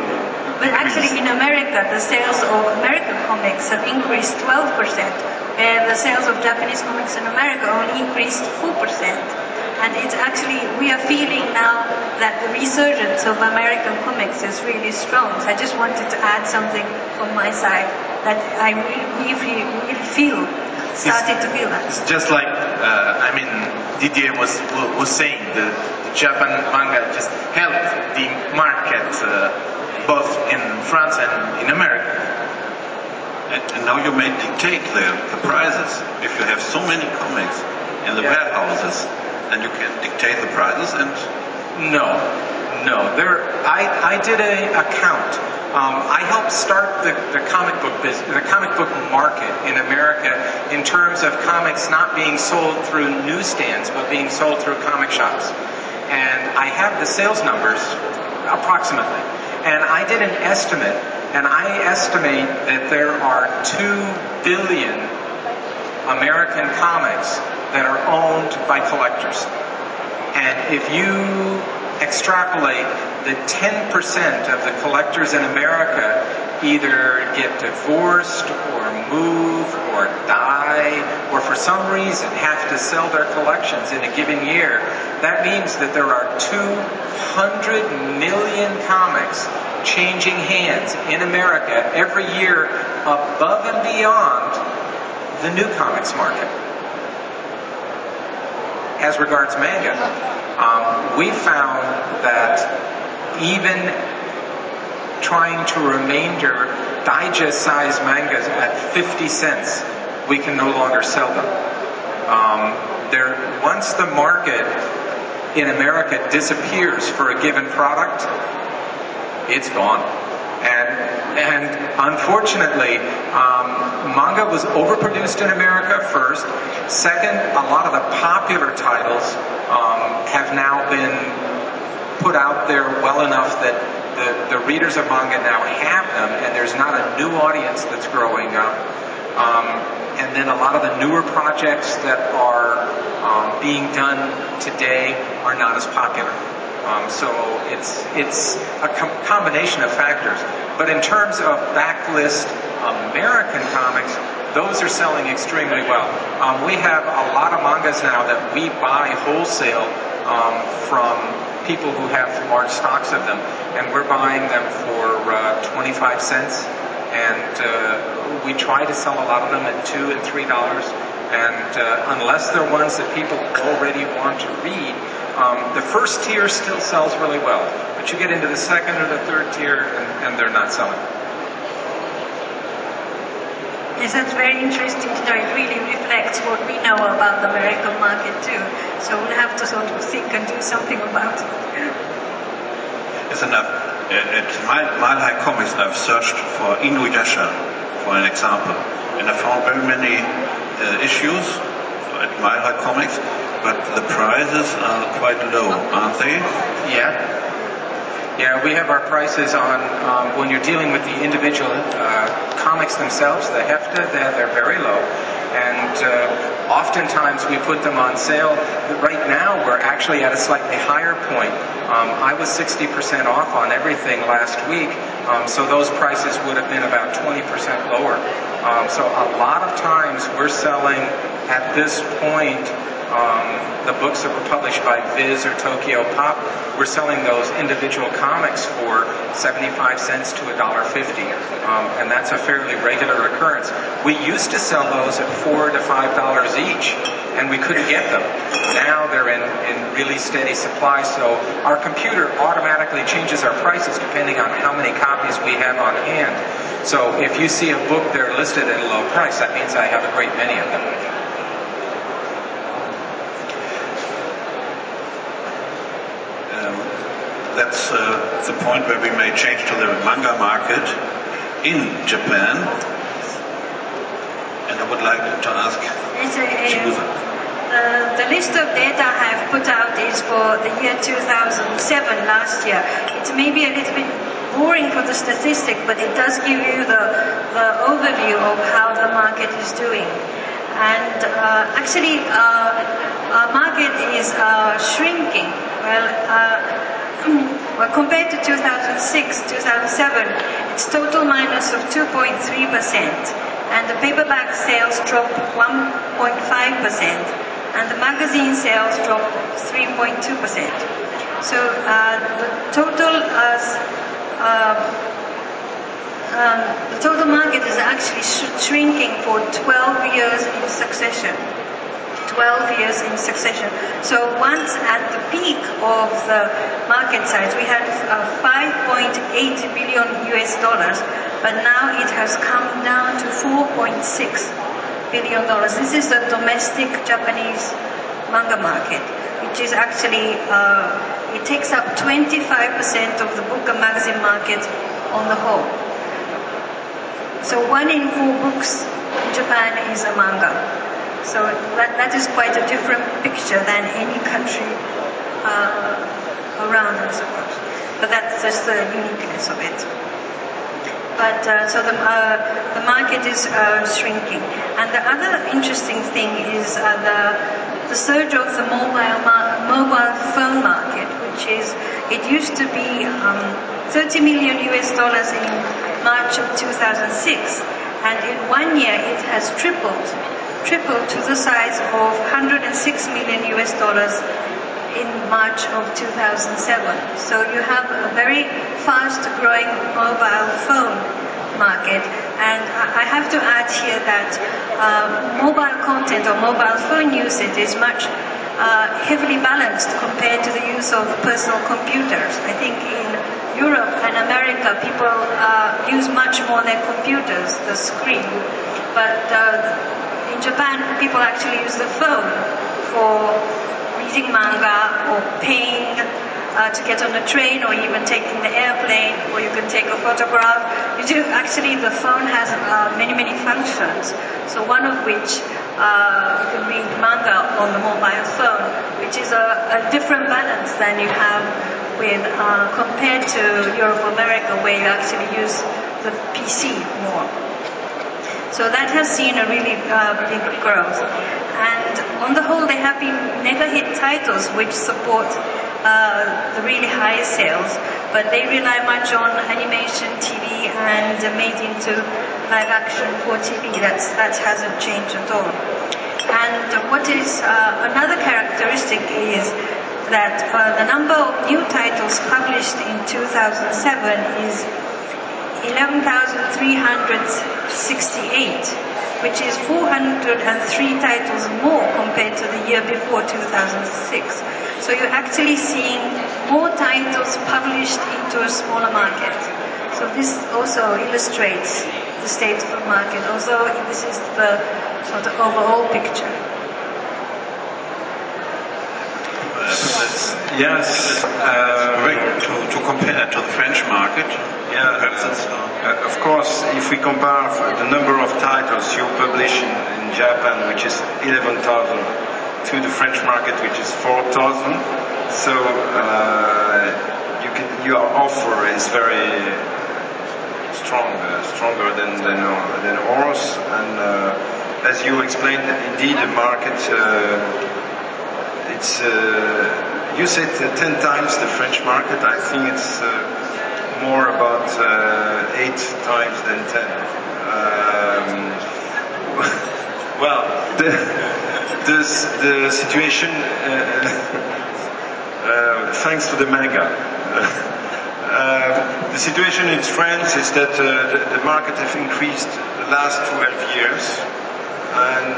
[0.63, 4.71] But actually in America, the sales of American comics have increased 12%,
[5.60, 9.50] and the sales of Japanese comics in America only increased 4%.
[9.82, 11.82] And it's actually, we are feeling now
[12.22, 15.34] that the resurgence of American comics is really strong.
[15.41, 16.86] So I just wanted to add something
[17.17, 17.89] from my side
[18.22, 20.41] that I really, really feel, really feel
[20.94, 21.82] started to feel that.
[21.89, 23.50] It's just like, uh, I mean,
[23.98, 24.62] Didier was
[25.02, 29.50] was saying, the, the Japan manga just helped the market uh,
[30.06, 32.22] both in France and in America.
[33.50, 35.89] And, and now you may dictate the, the prices.
[36.22, 37.58] If you have so many comics
[38.06, 38.38] in the Yeah.
[38.38, 39.10] warehouses,
[39.51, 41.11] then you can dictate the prices and
[41.91, 42.15] No,
[42.85, 43.15] no.
[43.15, 45.35] There, I, I did a, a count.
[45.71, 50.35] Um, I helped start the, the comic book business, the comic book market in America
[50.75, 55.47] in terms of comics not being sold through newsstands, but being sold through comic shops.
[56.11, 57.79] And I have the sales numbers
[58.51, 59.23] approximately.
[59.63, 60.95] And I did an estimate,
[61.31, 63.95] and I estimate that there are two
[64.43, 64.99] billion
[66.19, 67.39] American comics
[67.71, 69.45] that are owned by collectors.
[70.36, 71.07] And if you
[72.03, 72.88] extrapolate
[73.27, 73.93] that 10%
[74.49, 76.23] of the collectors in America
[76.63, 80.99] either get divorced or move or die
[81.31, 84.79] or for some reason have to sell their collections in a given year,
[85.21, 89.47] that means that there are 200 million comics
[89.84, 92.65] changing hands in America every year
[93.03, 94.53] above and beyond
[95.43, 96.61] the new comics market
[99.01, 99.97] as regards manga.
[100.61, 101.83] Um, we found
[102.23, 102.61] that
[103.41, 103.77] even
[105.21, 106.65] trying to remainder
[107.05, 109.81] digest-sized mangas at 50 cents,
[110.29, 111.45] we can no longer sell them.
[112.29, 114.65] Um, there, once the market
[115.57, 118.23] in America disappears for a given product,
[119.49, 120.20] it's gone.
[120.62, 120.89] And,
[121.38, 122.97] and unfortunately,
[123.34, 126.45] um, manga was overproduced in America first.
[126.91, 129.34] Second, a lot of the popular titles
[129.74, 131.15] um, have now been
[132.19, 133.74] put out there well enough that
[134.15, 138.08] the, the readers of manga now have them, and there's not a new audience that's
[138.08, 138.76] growing up.
[139.38, 139.65] Um,
[140.19, 142.78] and then a lot of the newer projects that are
[143.24, 144.19] um, being done
[144.60, 146.50] today are not as popular.
[146.86, 147.30] Um, so
[147.70, 150.41] it's it's a com- combination of factors.
[150.78, 152.50] But in terms of backlist
[152.82, 154.15] American comics,
[154.56, 156.10] those are selling extremely well.
[156.41, 159.86] Um, we have a lot of mangas now that we buy wholesale
[160.26, 160.58] um,
[160.89, 161.15] from
[161.67, 163.38] people who have large stocks of them,
[163.78, 166.65] and we're buying them for uh, 25 cents.
[167.13, 170.86] And uh, we try to sell a lot of them at two and three dollars.
[171.32, 174.96] And uh, unless they're ones that people already want to read,
[175.38, 177.63] um, the first tier still sells really well,
[177.96, 181.00] but you get into the second or the third tier, and, and they're not selling.
[184.02, 185.38] Yes, that's very interesting to know.
[185.38, 188.58] It really reflects what we know about the American market too.
[188.98, 191.46] So we'll have to sort of think and do something about it.
[193.30, 193.70] it's enough.
[194.10, 197.46] At at Mile Mile High Comics, I've searched for Inuyasha,
[198.04, 198.74] for an example,
[199.22, 201.46] and I found very many uh, issues
[202.26, 203.22] at Mile High Comics,
[203.63, 206.38] but the prices are quite low, aren't they?
[206.89, 207.41] Yeah.
[208.39, 212.95] Yeah, we have our prices on um, when you're dealing with the individual uh, comics
[212.95, 214.97] themselves, the hefta, they're, they're very low.
[215.52, 218.56] And uh, oftentimes we put them on sale.
[219.04, 221.52] Right now we're actually at a slightly higher point.
[221.91, 222.88] Um, I was 60%
[223.26, 224.89] off on everything last week,
[225.28, 227.43] um, so those prices would have been about 20%
[227.91, 228.15] lower.
[228.63, 231.04] Um, so a lot of times we're selling
[231.52, 232.63] at this point
[233.12, 233.43] um,
[233.86, 236.39] the books that were published by Viz or Tokyo Pop,
[236.80, 239.04] we're selling those individual comics for
[239.36, 240.56] 75 cents to $1.50.
[241.67, 243.67] Um, and that's a fairly regular occurrence.
[244.06, 245.84] We used to sell those at 4 to $5
[246.63, 246.95] each,
[247.36, 248.24] and we couldn't get them.
[248.80, 251.36] Now they're in, in really steady supply, so
[251.67, 256.32] our computer automatically changes our prices depending on how many copies we have on hand.
[256.88, 259.86] So if you see a book there listed at a low price, that means I
[259.86, 261.11] have a great many of them.
[266.62, 266.78] Um,
[267.58, 267.97] that's uh,
[268.45, 270.86] the point where we may change to the manga market
[271.65, 272.56] in Japan.
[274.69, 275.80] And I would like to ask
[276.21, 277.02] It's a, a, Chigusa.
[277.02, 282.65] uh, the list of data I have put out is for the year 2007, last
[282.65, 282.80] year.
[283.19, 284.08] It may be a little bit
[284.56, 287.04] boring for the statistic, but it does give you the,
[287.58, 290.08] the overview of how the market is doing.
[290.77, 292.79] And uh, actually, uh,
[293.36, 295.49] our market is uh, shrinking.
[295.84, 296.07] Well,
[297.77, 300.25] well, compared to 2006, 2007,
[300.73, 302.07] it's total minus of 2.3%,
[303.75, 306.21] and the paperback sales dropped 1.5%,
[307.77, 309.29] and the magazine sales dropped
[309.69, 311.01] 3.2%.
[311.43, 313.57] So uh, the total uh,
[314.41, 315.11] uh,
[316.32, 316.63] um,
[316.96, 321.36] the total market is actually sh- shrinking for 12 years in succession.
[322.32, 323.67] 12 years in succession.
[324.04, 326.48] So once at the peak of the
[326.88, 329.12] market size, we had uh, 5.8
[329.76, 331.04] billion US dollars,
[331.44, 335.76] but now it has come down to 4.6 billion dollars.
[335.76, 337.76] This is the domestic Japanese
[338.32, 339.04] manga market,
[339.44, 344.63] which is actually, uh, it takes up 25% of the book and magazine market
[345.12, 345.81] on the whole.
[347.43, 350.54] So one in four books in Japan is a manga.
[351.25, 351.41] So
[351.77, 354.69] that, that is quite a different picture than any country
[355.41, 355.97] uh,
[356.69, 357.54] around, I suppose.
[357.97, 359.77] But that's just the uniqueness of it.
[361.17, 362.38] But uh, so the, uh,
[362.77, 364.41] the market is uh, shrinking.
[364.77, 369.17] And the other interesting thing is uh, the, the surge of the mobile,
[369.69, 371.73] mobile phone market, which is,
[372.13, 373.41] it used to be um,
[373.89, 377.61] 30 million US dollars in March of 2006.
[378.03, 380.05] And in one year, it has tripled
[380.65, 382.69] tripled to the size of 106
[383.17, 384.13] million US dollars
[384.93, 387.17] in March of 2007.
[387.17, 388.43] So you have a very
[388.85, 389.65] fast growing
[389.97, 390.93] mobile phone
[391.57, 392.03] market.
[392.41, 392.61] And
[392.97, 394.31] I have to add here that
[394.81, 398.05] uh, mobile content or mobile phone usage is much
[398.62, 402.38] uh, heavily balanced compared to the use of personal computers.
[402.45, 403.10] I think in
[403.58, 408.30] Europe and America, people uh, use much more their computers, the screen.
[408.93, 412.30] But uh, in Japan, people actually use the phone
[412.93, 413.34] for
[413.97, 415.97] reading manga or paying
[416.54, 419.86] uh, to get on the train or even taking the airplane or you can take
[419.86, 420.62] a photograph.
[421.00, 424.13] You do, actually the phone has uh, many, many functions.
[424.52, 425.39] So one of which
[425.82, 428.62] uh, you can read manga on the mobile phone,
[429.02, 431.41] which is a, a different balance than you have
[431.98, 433.41] with uh, compared to
[433.78, 435.62] Europe America where you actually use
[436.06, 437.26] the PC more.
[438.54, 441.02] So that has seen a really uh, big growth.
[441.58, 445.28] And on the whole, there have been mega hit titles which support
[445.84, 447.74] uh, the really high sales,
[448.13, 451.96] but they rely much on animation, TV, and made into
[452.54, 453.74] live action for TV.
[453.80, 455.50] That's, that hasn't changed at all.
[456.30, 459.02] And what is uh, another characteristic
[459.34, 459.50] is
[460.12, 463.72] that uh, the number of new titles published in 2007
[464.46, 464.67] is
[465.67, 468.65] 11,368,
[469.21, 474.41] which is 403 titles more compared to the year before 2006.
[474.81, 476.01] So you're actually seeing
[476.49, 479.37] more titles published into a smaller market.
[479.95, 481.85] So this also illustrates
[482.21, 484.57] the state of the market, although this is the
[485.05, 486.50] sort of overall picture.
[490.58, 492.04] Yes, uh,
[492.41, 494.28] to, to compare to the French market,
[494.71, 500.15] Yeah, uh, of course, if we compare the number of titles you publish in, in
[500.15, 501.62] Japan, which is 11,000,
[502.71, 504.32] to the French market, which is 4,000,
[505.32, 506.88] so uh,
[507.43, 509.41] you can, your offer is very
[510.74, 511.12] strong,
[511.56, 512.39] stronger than than,
[512.84, 513.58] than ours.
[513.76, 517.81] And uh, as you explained, indeed, the market uh,
[518.82, 522.17] it's uh, you said uh, 10 times the French market.
[522.26, 523.13] I think it's uh,
[524.02, 524.65] more about
[525.62, 526.82] eight times than 10.
[527.46, 528.50] Um,
[530.17, 530.50] well,
[530.82, 530.98] the,
[531.86, 532.02] the,
[532.41, 533.30] the situation,
[536.02, 536.89] thanks to the manga, uh,
[539.13, 542.50] the situation in France is that uh, the, the market has increased
[542.82, 544.17] the last 12 years,
[544.98, 545.38] and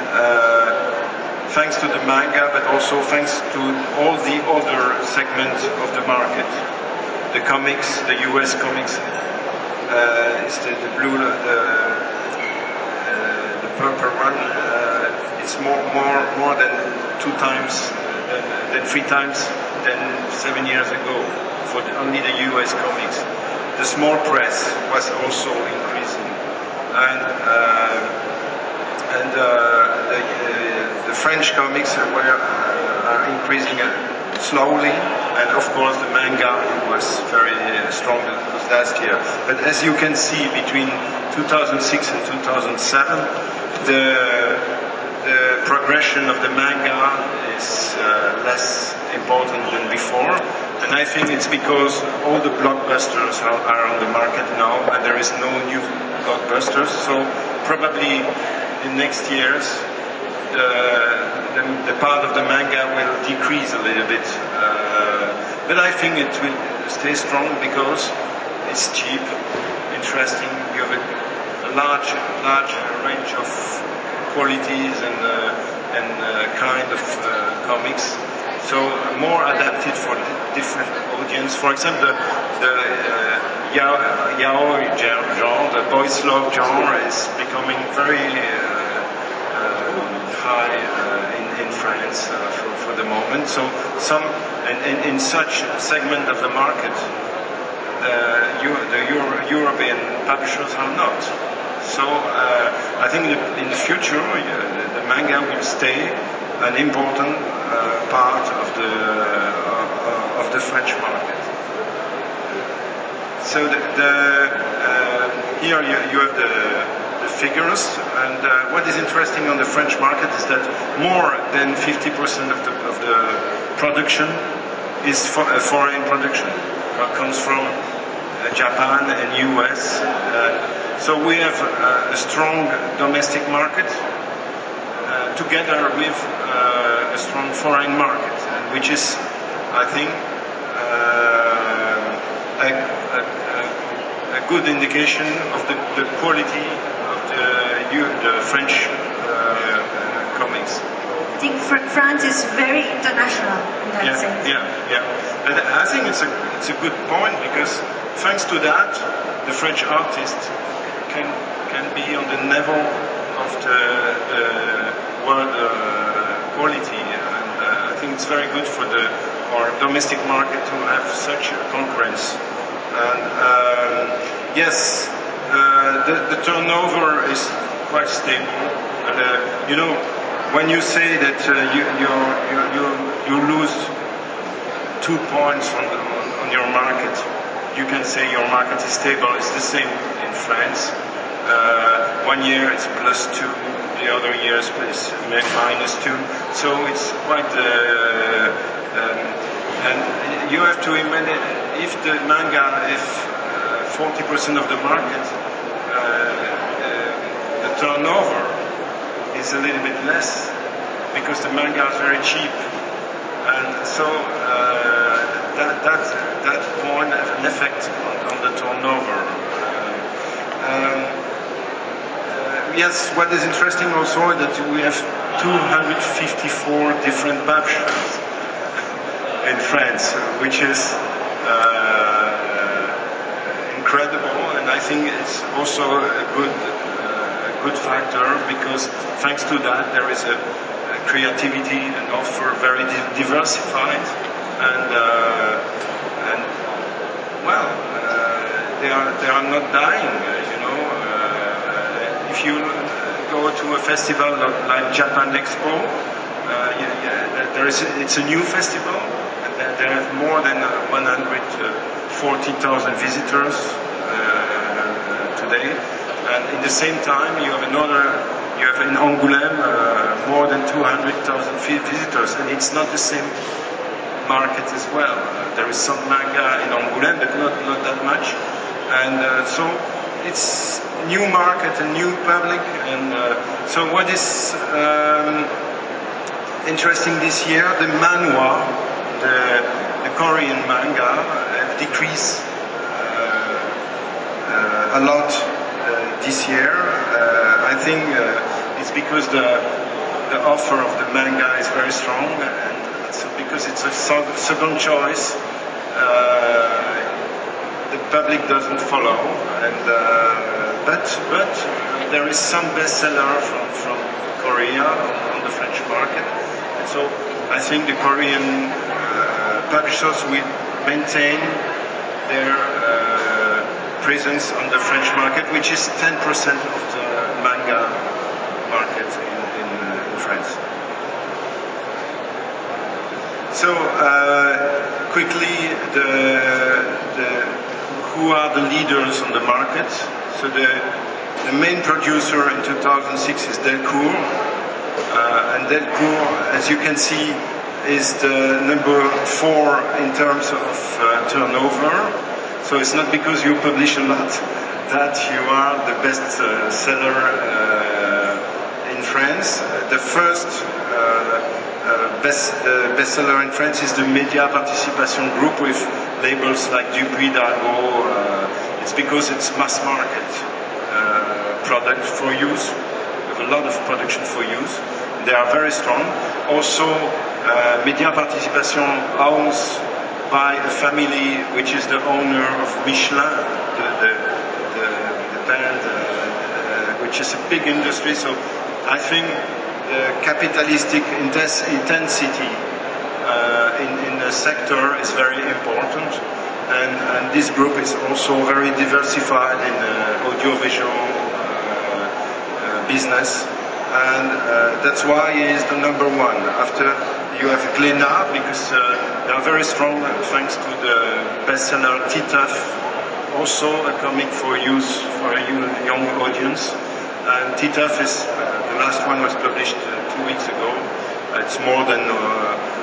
[1.52, 3.62] thanks to the manga, but also thanks to
[4.00, 6.48] all the other segments of the market.
[7.34, 11.60] The comics, the US comics, uh, is the, the blue, the,
[13.10, 14.34] uh, the purple one.
[14.34, 16.72] Uh, it's more, more, more than
[17.20, 17.90] two times,
[18.32, 19.46] than, than three times
[19.84, 20.00] than
[20.32, 21.18] seven years ago
[21.72, 23.20] for the, only the US comics.
[23.78, 26.30] The small press was also increasing,
[26.94, 28.24] and uh,
[29.18, 29.44] and uh,
[30.10, 30.43] the, uh,
[31.14, 33.86] the French comics were uh, increasing uh,
[34.42, 36.58] slowly, and of course the manga
[36.90, 38.18] was very uh, strong
[38.74, 39.22] last year.
[39.46, 40.90] But as you can see, between
[41.38, 41.78] 2006
[42.10, 43.14] and 2007,
[43.86, 44.02] the
[45.30, 46.98] the progression of the manga
[47.54, 50.34] is uh, less important than before,
[50.82, 55.06] and I think it's because all the blockbusters are, are on the market now, and
[55.06, 55.80] there is no new
[56.26, 56.90] blockbusters.
[57.06, 57.22] So
[57.70, 58.26] probably
[58.84, 59.64] in next years,
[60.52, 64.26] the, the, part of the manga will decrease a little bit.
[64.60, 65.32] Uh,
[65.68, 66.58] but I think it will
[66.90, 68.12] stay strong because
[68.68, 69.24] it's cheap
[69.96, 70.52] interesting.
[70.76, 72.12] You have a, large,
[72.44, 73.50] large range of
[74.36, 78.14] qualities and uh, and uh, kind of uh, comics.
[78.70, 78.78] So
[79.18, 80.14] more adapted for
[80.54, 81.56] different audience.
[81.56, 82.14] For example, the,
[82.62, 88.22] the uh, yaoi genre, the boys love genre, is becoming very
[90.44, 90.76] high
[91.38, 93.48] in, in France for, for the moment.
[93.48, 93.64] So
[94.00, 94.24] some
[94.68, 96.94] in, in, such segment of the market,
[98.02, 101.20] the, the Euro, European publishers are not.
[101.84, 106.08] So uh, I think in the future uh, the manga will stay
[106.64, 111.40] an important uh, part of the uh, of the French market.
[113.44, 114.14] So the, the
[115.64, 117.88] here you, you, have the, the figures,
[118.28, 118.38] and
[118.76, 120.64] what is interesting on the French market is that
[121.00, 122.12] more than 50%
[122.52, 123.18] of the, of the
[123.80, 124.28] production
[125.08, 126.48] is for, foreign production,
[127.00, 127.64] what comes from
[128.52, 130.00] Japan and US.
[130.02, 132.68] Uh, so we have uh, a strong
[132.98, 136.16] domestic market uh, together with
[137.14, 138.34] a strong foreign market,
[138.74, 139.16] which is,
[139.72, 140.10] I think,
[142.60, 142.70] a,
[143.14, 143.22] a,
[144.38, 146.66] a, good indication of the, the quality
[147.24, 148.88] of the, the French
[150.36, 150.80] comics.
[150.80, 154.48] I think France is very international in that yeah, sense.
[154.48, 155.48] Yeah, yeah.
[155.48, 157.80] And I think it's a, it's a good point because
[158.24, 158.96] thanks to that,
[159.46, 160.38] the French artist
[161.12, 161.28] can
[161.74, 163.82] can be on the level of the,
[164.30, 164.46] the
[165.26, 165.68] world uh,
[166.56, 169.04] quality, and uh, I think it's very good for the
[169.58, 172.34] our domestic market to have such a conference.
[172.94, 174.06] And um,
[174.56, 175.23] yes, uh,
[176.08, 177.42] the, the, turnover is
[177.92, 178.48] quite stable.
[179.10, 179.92] Uh, you know,
[180.56, 181.84] when you say that uh, you,
[183.50, 183.74] lose
[185.04, 185.84] two points on,
[186.54, 187.16] your market,
[187.76, 189.34] you can say your market is stable.
[189.36, 189.90] It's the same
[190.22, 190.94] in France.
[191.50, 193.50] Uh, one year it's plus two,
[194.00, 194.62] the other year
[196.06, 196.16] two.
[196.54, 197.50] So it's quite.
[197.52, 198.54] Uh,
[198.94, 199.18] um,
[199.84, 201.42] and you have to imagine
[201.84, 203.43] if the manga, if uh,
[203.94, 207.14] 40% of the market, uh, uh,
[207.62, 208.42] the turnover
[209.38, 210.50] is a little bit less
[211.14, 212.50] because the manga is very cheap.
[213.46, 214.06] And so
[215.54, 216.02] that, that,
[216.42, 219.20] that point has an effect on, on the turnover.
[220.66, 221.06] Um,
[222.34, 224.98] uh, yes, what is interesting also is that we have
[225.38, 228.18] 254 different publishers
[229.46, 230.98] in France, which is
[231.46, 232.13] uh,
[233.84, 236.56] incredible, and I think it's also a good,
[237.04, 238.88] uh, a good factor because
[239.20, 242.88] thanks to that there is a, a creativity and offer very
[243.20, 244.00] diversified
[244.64, 245.60] and uh,
[246.32, 246.42] and
[247.44, 250.16] well, uh, they are they are not dying.
[250.48, 252.56] You know, uh, if you
[253.36, 254.32] go to a festival
[254.72, 260.08] like Japan Expo, yeah, yeah, there is a, it's a new festival, and there are
[260.24, 260.64] more than
[262.24, 263.56] 140,000 visitors
[265.44, 265.76] today.
[266.34, 268.16] And in the same time, you have another,
[268.56, 273.28] you have in Angoulême uh, more than 200,000 visitors, and it's not the same
[274.28, 275.12] market as well.
[275.12, 278.32] Uh, there is some manga in Angoulême, but not, not that much.
[279.04, 279.68] And uh, so
[280.24, 280.80] it's
[281.12, 282.64] new market, a new public.
[282.88, 285.44] And uh, so what is um,
[286.72, 288.64] interesting this year, the manhwa,
[289.20, 289.60] the,
[290.08, 291.43] the Korean manga,
[291.74, 292.50] have decreased uh,
[295.00, 296.70] a lot uh, this year.
[296.70, 298.02] Uh, I think
[298.80, 299.58] it's because the
[300.30, 302.74] the offer of the manga is very strong and
[303.38, 305.34] because it's a second choice,
[307.94, 309.18] the public doesn't follow.
[309.66, 309.86] And
[310.86, 311.54] but but
[312.12, 313.98] there is some bestseller from from
[314.42, 314.86] Korea
[315.34, 316.26] on the French market.
[316.80, 317.06] And so
[317.50, 318.74] I think the Korean
[319.70, 321.40] publishers will maintain
[322.28, 327.08] their uh, presence on the French market, which is 10% of the
[327.44, 327.88] manga
[328.70, 329.70] market in, in,
[330.12, 330.60] in France.
[333.56, 335.56] So uh, quickly,
[335.94, 336.10] the,
[337.16, 337.30] the,
[338.12, 339.90] who are the leaders on the market?
[340.42, 340.68] So the,
[341.46, 344.20] the main producer in 2006 is Delcourt,
[345.16, 347.32] uh, and Delcourt, as you can see,
[347.88, 351.92] is the number four in terms of uh, turnover.
[352.64, 354.32] So it's not because you publish a lot
[354.96, 359.60] that you are the best uh, seller uh, in France.
[359.90, 365.80] The first uh, uh, best, the bestseller in France is the Media Participation Group with
[366.24, 370.30] labels like Dupuis, uh, It's because it's mass market
[370.96, 372.70] uh, product for use.
[372.70, 374.80] Have a lot of production for use.
[375.26, 376.04] They are very strong.
[376.50, 378.84] Also, uh, Media Participation
[379.20, 379.80] owns
[380.32, 383.32] by a family which is the owner of Michelin,
[383.78, 384.14] the, the,
[384.76, 384.88] the,
[385.32, 388.16] the band, uh, uh, which is a big industry.
[388.16, 388.32] So
[388.90, 389.28] I think
[389.88, 392.52] the capitalistic intensity
[393.24, 396.12] uh, in, in the sector is very important.
[396.74, 399.98] And, and this group is also very diversified in the
[400.34, 402.10] audiovisual uh,
[402.66, 403.46] uh, business.
[403.94, 406.38] And uh, that's why he is the number one.
[406.58, 406.90] After
[407.38, 408.82] you have Glénat, because uh,
[409.26, 410.02] they are very strong
[410.34, 410.98] thanks to the
[411.46, 412.54] bestseller Titeuf,
[413.38, 415.42] also a comic for use for a
[415.86, 416.74] young audience.
[417.30, 420.70] And Titeuf is, uh, the last one was published two weeks ago.
[421.38, 422.74] It's more than uh,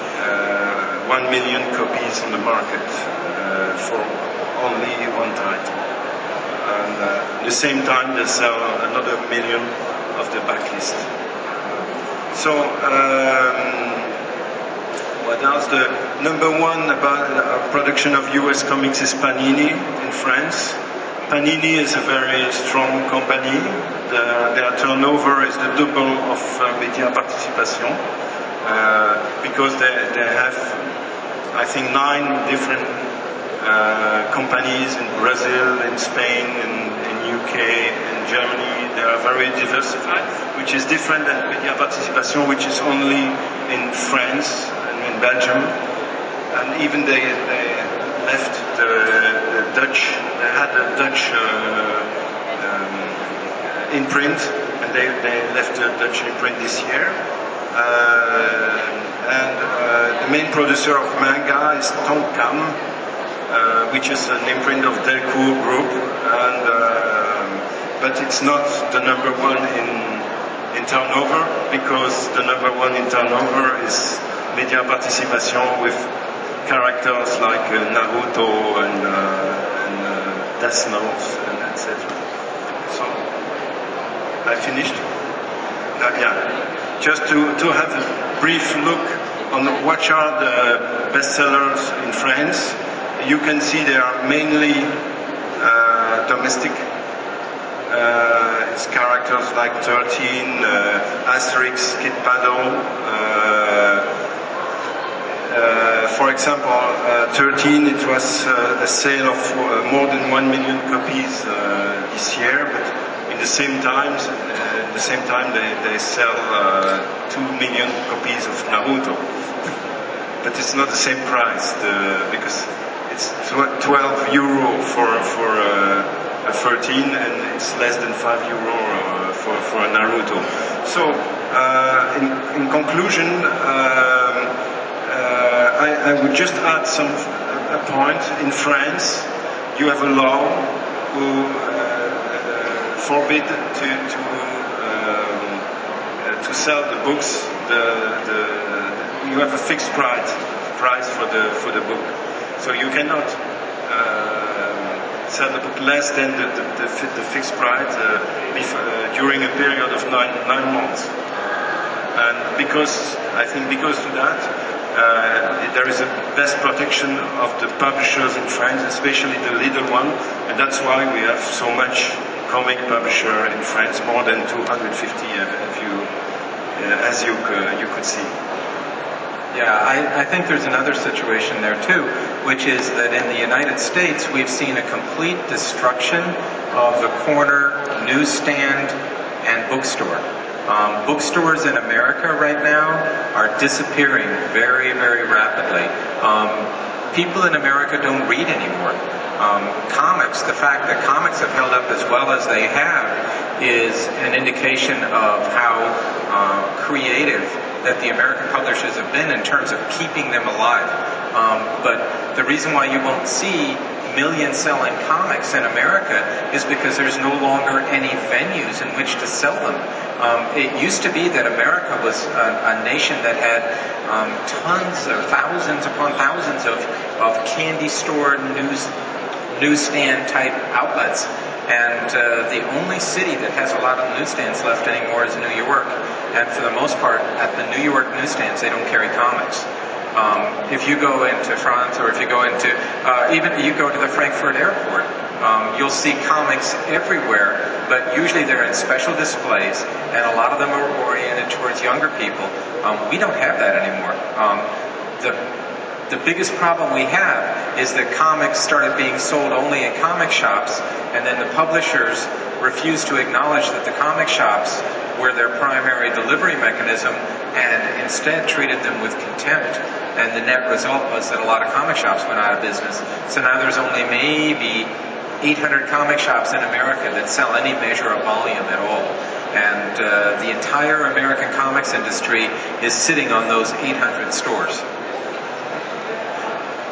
[1.11, 3.99] 1 million copies on the market uh, for
[4.63, 5.75] only one title.
[6.71, 8.55] And uh, at the same time, they sell
[8.87, 9.59] another million
[10.21, 10.95] of the backlist.
[12.37, 13.91] So, um,
[15.27, 15.67] what else?
[15.67, 15.89] The
[16.23, 20.73] number one about uh, production of US comics is Panini in France.
[21.33, 23.57] Panini is a very strong company.
[24.13, 27.91] The, their turnover is the double of uh, Media Participation.
[28.63, 30.55] Uh, because they, they have,
[31.57, 32.87] I think, nine different
[33.65, 36.73] uh, companies in Brazil, in Spain, in,
[37.09, 38.80] in UK, in Germany.
[39.01, 40.29] They are very diversified,
[40.61, 43.33] which is different than Media Participation, which is only
[43.73, 45.57] in France and in Belgium.
[45.57, 47.65] And even they, they
[48.29, 48.93] left the,
[49.57, 50.13] the Dutch,
[50.45, 51.41] they had a Dutch uh,
[52.69, 54.37] um, imprint,
[54.85, 57.09] and they, they left the Dutch imprint this year.
[57.73, 58.77] Uh,
[59.33, 64.93] and uh, the main producer of manga is Tonkam, uh, which is an imprint of
[65.09, 66.61] Delcourt Group, and
[68.01, 69.89] but it's not the number one in
[70.77, 74.19] in turnover because the number one in turnover is
[74.57, 75.97] Media Participation with
[76.67, 78.49] characters like uh, Naruto
[78.83, 81.99] and, uh, and uh, Death Note and etc.
[82.97, 83.05] So
[84.49, 84.95] I finished.
[86.21, 86.71] yeah
[87.01, 89.01] just to, to have a brief look
[89.53, 92.73] on what are the bestsellers in France.
[93.29, 96.73] You can see they are mainly uh, domestic.
[97.91, 102.71] Uh, it's characters like 13, uh, Asterix, Kid Paddle.
[102.71, 104.07] Uh,
[105.51, 109.43] uh, for example, uh, 13, it was a sale of
[109.91, 111.43] more than 1 million copies
[112.15, 117.03] this year, but in the same time, uh, the same time they, they sell uh,
[117.31, 119.19] two million copies of Naruto,
[120.45, 122.63] but it's not the same price the, because
[123.11, 129.33] it's 12 euro for for uh, a 13 and it's less than 5 euro uh,
[129.33, 130.39] for for a Naruto.
[130.87, 134.37] So uh, in, in conclusion, um,
[135.11, 137.11] uh, I, I would just add some
[137.71, 138.23] a point.
[138.45, 139.23] In France,
[139.79, 140.49] you have a law
[141.15, 141.71] who
[143.11, 144.21] forbid to to
[144.87, 145.61] um,
[146.23, 147.43] uh, to sell the books.
[147.67, 147.83] The,
[148.29, 148.41] the
[149.31, 150.31] you have a fixed price
[150.79, 152.05] price for the for the book,
[152.61, 153.27] so you cannot
[153.91, 154.50] uh,
[155.31, 155.51] sell
[155.87, 160.35] less than the the, the, the fixed price uh, uh, during a period of nine
[160.51, 161.07] nine months.
[161.07, 164.39] And because I think because of that,
[164.99, 170.09] uh, there is a best protection of the publishers in France, especially the little one,
[170.51, 172.11] and that's why we have so much
[172.51, 175.47] comic publisher in France, more than 250, uh,
[175.79, 175.93] you,
[176.83, 178.50] uh, as you, uh, you could see.
[179.57, 182.07] Yeah, I, I, think there's another situation there too,
[182.47, 186.23] which is that in the United States we've seen a complete destruction
[186.79, 187.75] of the corner
[188.07, 188.91] newsstand
[189.51, 190.17] and bookstore.
[190.71, 192.95] Um, bookstores in America right now
[193.35, 195.83] are disappearing very, very rapidly.
[196.23, 198.95] Um, people in America don't read anymore
[199.41, 203.09] um, comics, the fact that comics have held up as well as they have
[203.65, 205.81] is an indication of how
[206.29, 207.41] uh, creative
[207.85, 210.89] that the American publishers have been in terms of keeping them alive.
[211.35, 213.77] Um, but the reason why you won't see
[214.17, 216.19] million selling comics in America
[216.55, 219.79] is because there's no longer any venues in which to sell them.
[220.21, 223.63] Um, it used to be that America was a, a nation that had
[224.11, 224.29] um,
[224.67, 226.79] tons of thousands upon thousands of,
[227.23, 228.87] of candy store news
[229.61, 231.27] newsstand type outlets.
[231.71, 235.55] And uh, the only city that has a lot of newsstands left anymore is New
[235.55, 235.87] York.
[236.35, 239.65] And for the most part, at the New York newsstands, they don't carry comics.
[240.15, 242.71] Um, if you go into France or if you go into,
[243.07, 245.07] uh, even you go to the Frankfurt airport,
[245.41, 247.57] Um, you'll see comics everywhere,
[247.89, 249.81] but usually they're in special displays,
[250.13, 252.45] and a lot of them are oriented towards younger people.
[252.85, 254.13] Um, we don't have that anymore.
[254.37, 254.61] Um,
[255.25, 255.33] the
[256.13, 260.77] the biggest problem we have is that comics started being sold only in comic shops,
[261.17, 262.29] and then the publishers
[262.61, 264.83] refused to acknowledge that the comic shops
[265.19, 267.15] were their primary delivery mechanism
[267.57, 269.79] and instead treated them with contempt.
[270.21, 272.99] And the net result was that a lot of comic shops went out of business.
[273.33, 274.87] So now there's only maybe
[275.43, 279.09] 800 comic shops in America that sell any measure of volume at all.
[279.57, 282.45] And uh, the entire American comics industry
[282.85, 284.77] is sitting on those 800 stores.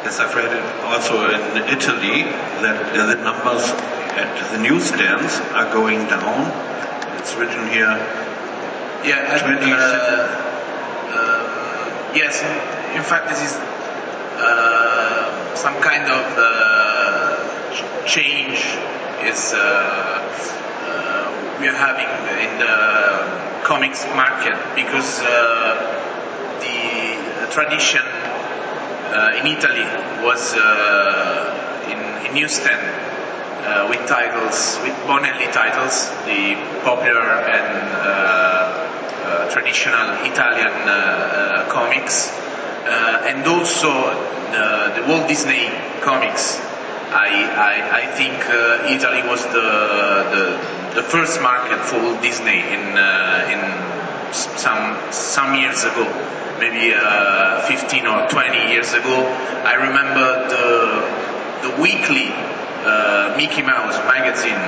[0.03, 2.23] Yes, I've read it also in Italy
[2.63, 3.69] that the numbers
[4.17, 6.49] at the newsstands are going down.
[7.19, 7.91] It's written here.
[9.03, 9.35] Yeah, uh,
[11.11, 12.39] uh, yes.
[12.95, 13.53] In fact, this is
[14.39, 17.35] uh, some kind of uh,
[18.05, 18.59] change
[19.27, 22.07] is uh, uh, we are having
[22.39, 22.71] in the
[23.63, 25.27] comics market because the
[27.51, 29.83] tradition uh, in Italy
[30.23, 30.61] was uh,
[31.89, 33.08] in, in newsstand
[33.65, 37.89] uh, with titles, with Bonelli titles, the popular and
[39.51, 40.73] traditional Italian
[41.69, 42.29] comics,
[43.27, 43.91] and also
[44.51, 45.67] the Walt Disney
[46.01, 46.59] comics.
[47.11, 49.69] I, I, I think uh, Italy was the,
[50.29, 53.59] the, the first market for Walt Disney in uh, in
[54.31, 56.05] some some years ago
[56.59, 59.15] maybe uh, 15 or 20 years ago,
[59.65, 62.29] I remember the, the weekly
[62.89, 64.59] uh, Mickey Mouse magazine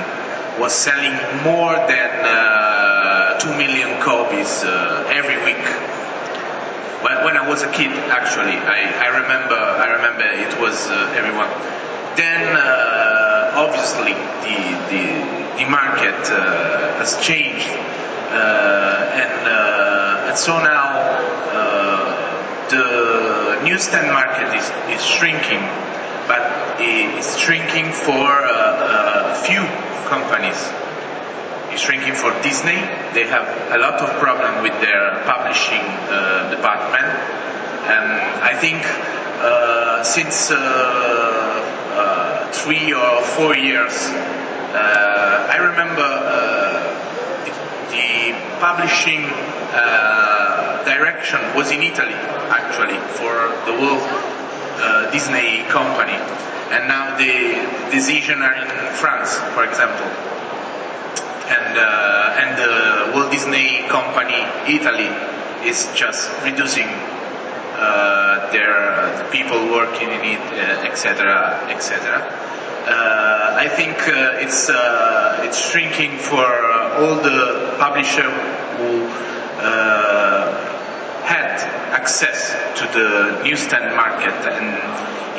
[0.60, 5.66] was selling more than uh, 2 million copies uh, every week.
[7.02, 11.18] When, when, I was a kid, actually, I, I remember, I remember it was uh,
[11.18, 11.50] everyone.
[12.16, 14.14] Then, uh, obviously,
[14.46, 14.58] the,
[14.92, 15.04] the,
[15.58, 16.22] the market
[17.02, 19.48] has changed, and,
[20.30, 21.02] and so now
[22.70, 25.60] the newsstand market is, is shrinking,
[26.28, 29.62] but it's shrinking for uh, a few
[30.08, 30.58] companies.
[31.72, 32.76] It's shrinking for Disney.
[33.14, 37.08] They have a lot of problem with their publishing uh, department,
[37.88, 38.06] and
[38.42, 38.84] I think
[39.42, 43.92] uh, since uh, uh, three or four years,
[44.70, 46.08] uh, I remember
[47.90, 49.22] the, publishing
[50.86, 52.14] direction was in Italy
[52.54, 54.31] actually for the Walt
[54.80, 56.16] uh, Disney company,
[56.72, 60.06] and now the decision are in France, for example,
[61.50, 62.72] and uh, and the
[63.14, 65.10] Walt Disney company Italy
[65.68, 70.40] is just reducing uh, their the people working in it,
[70.86, 72.20] etc., etc.
[72.82, 76.44] Uh, I think uh, it's uh, it's shrinking for
[76.98, 78.32] all the publishers
[78.78, 79.06] who
[81.52, 84.66] had access to the newsstand market and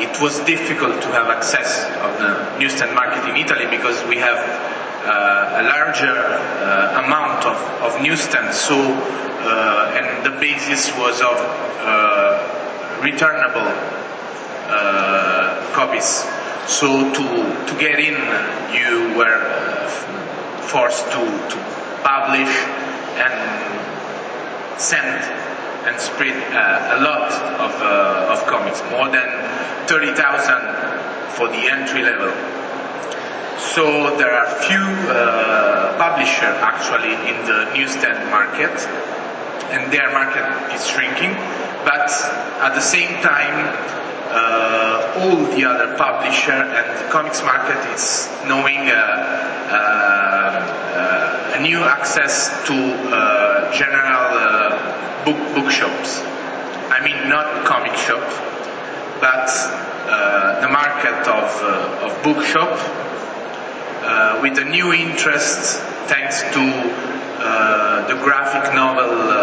[0.01, 4.38] it was difficult to have access of the newsstand market in Italy because we have
[5.05, 8.57] uh, a larger uh, amount of, of newsstands.
[8.57, 13.70] So uh, and the basis was of uh, returnable
[14.70, 16.26] uh, copies.
[16.68, 17.24] So to,
[17.68, 18.16] to get in
[18.74, 19.88] you were uh,
[20.72, 21.57] forced to, to
[22.03, 22.53] publish
[23.20, 25.42] and send
[25.86, 29.27] and spread uh, a lot of, uh, of comics, more than
[29.88, 30.15] 30,000
[31.36, 32.31] for the entry level.
[33.75, 38.71] So there are few uh, publishers actually in the newsstand market,
[39.71, 41.34] and their market is shrinking.
[41.84, 42.09] But
[42.61, 43.73] at the same time,
[44.34, 48.93] uh, all the other publisher and the comics market is knowing uh,
[49.73, 52.73] uh, a new access to
[53.73, 54.92] general
[55.26, 56.21] book bookshops.
[56.91, 58.24] I mean, not comic shop,
[59.19, 59.49] but
[60.05, 62.78] uh, the market of, uh, of bookshop
[64.03, 69.34] uh, with a new interest thanks to uh, the graphic novel uh,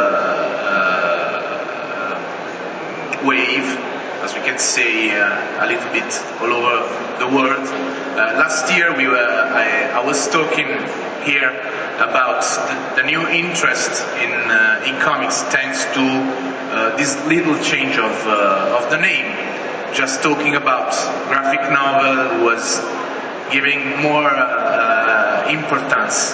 [3.21, 3.79] uh, wave,
[4.23, 6.11] as we can say a little bit
[6.41, 6.77] all over
[7.19, 7.65] the world.
[8.37, 10.69] last year we were, I, I was talking
[11.25, 11.51] here
[11.97, 17.97] about the, the new interest in, uh, in comics thanks to uh, this little change
[17.97, 19.29] of, uh, of the name.
[19.95, 20.93] Just talking about
[21.29, 22.81] graphic novel was
[23.51, 26.33] giving more uh, importance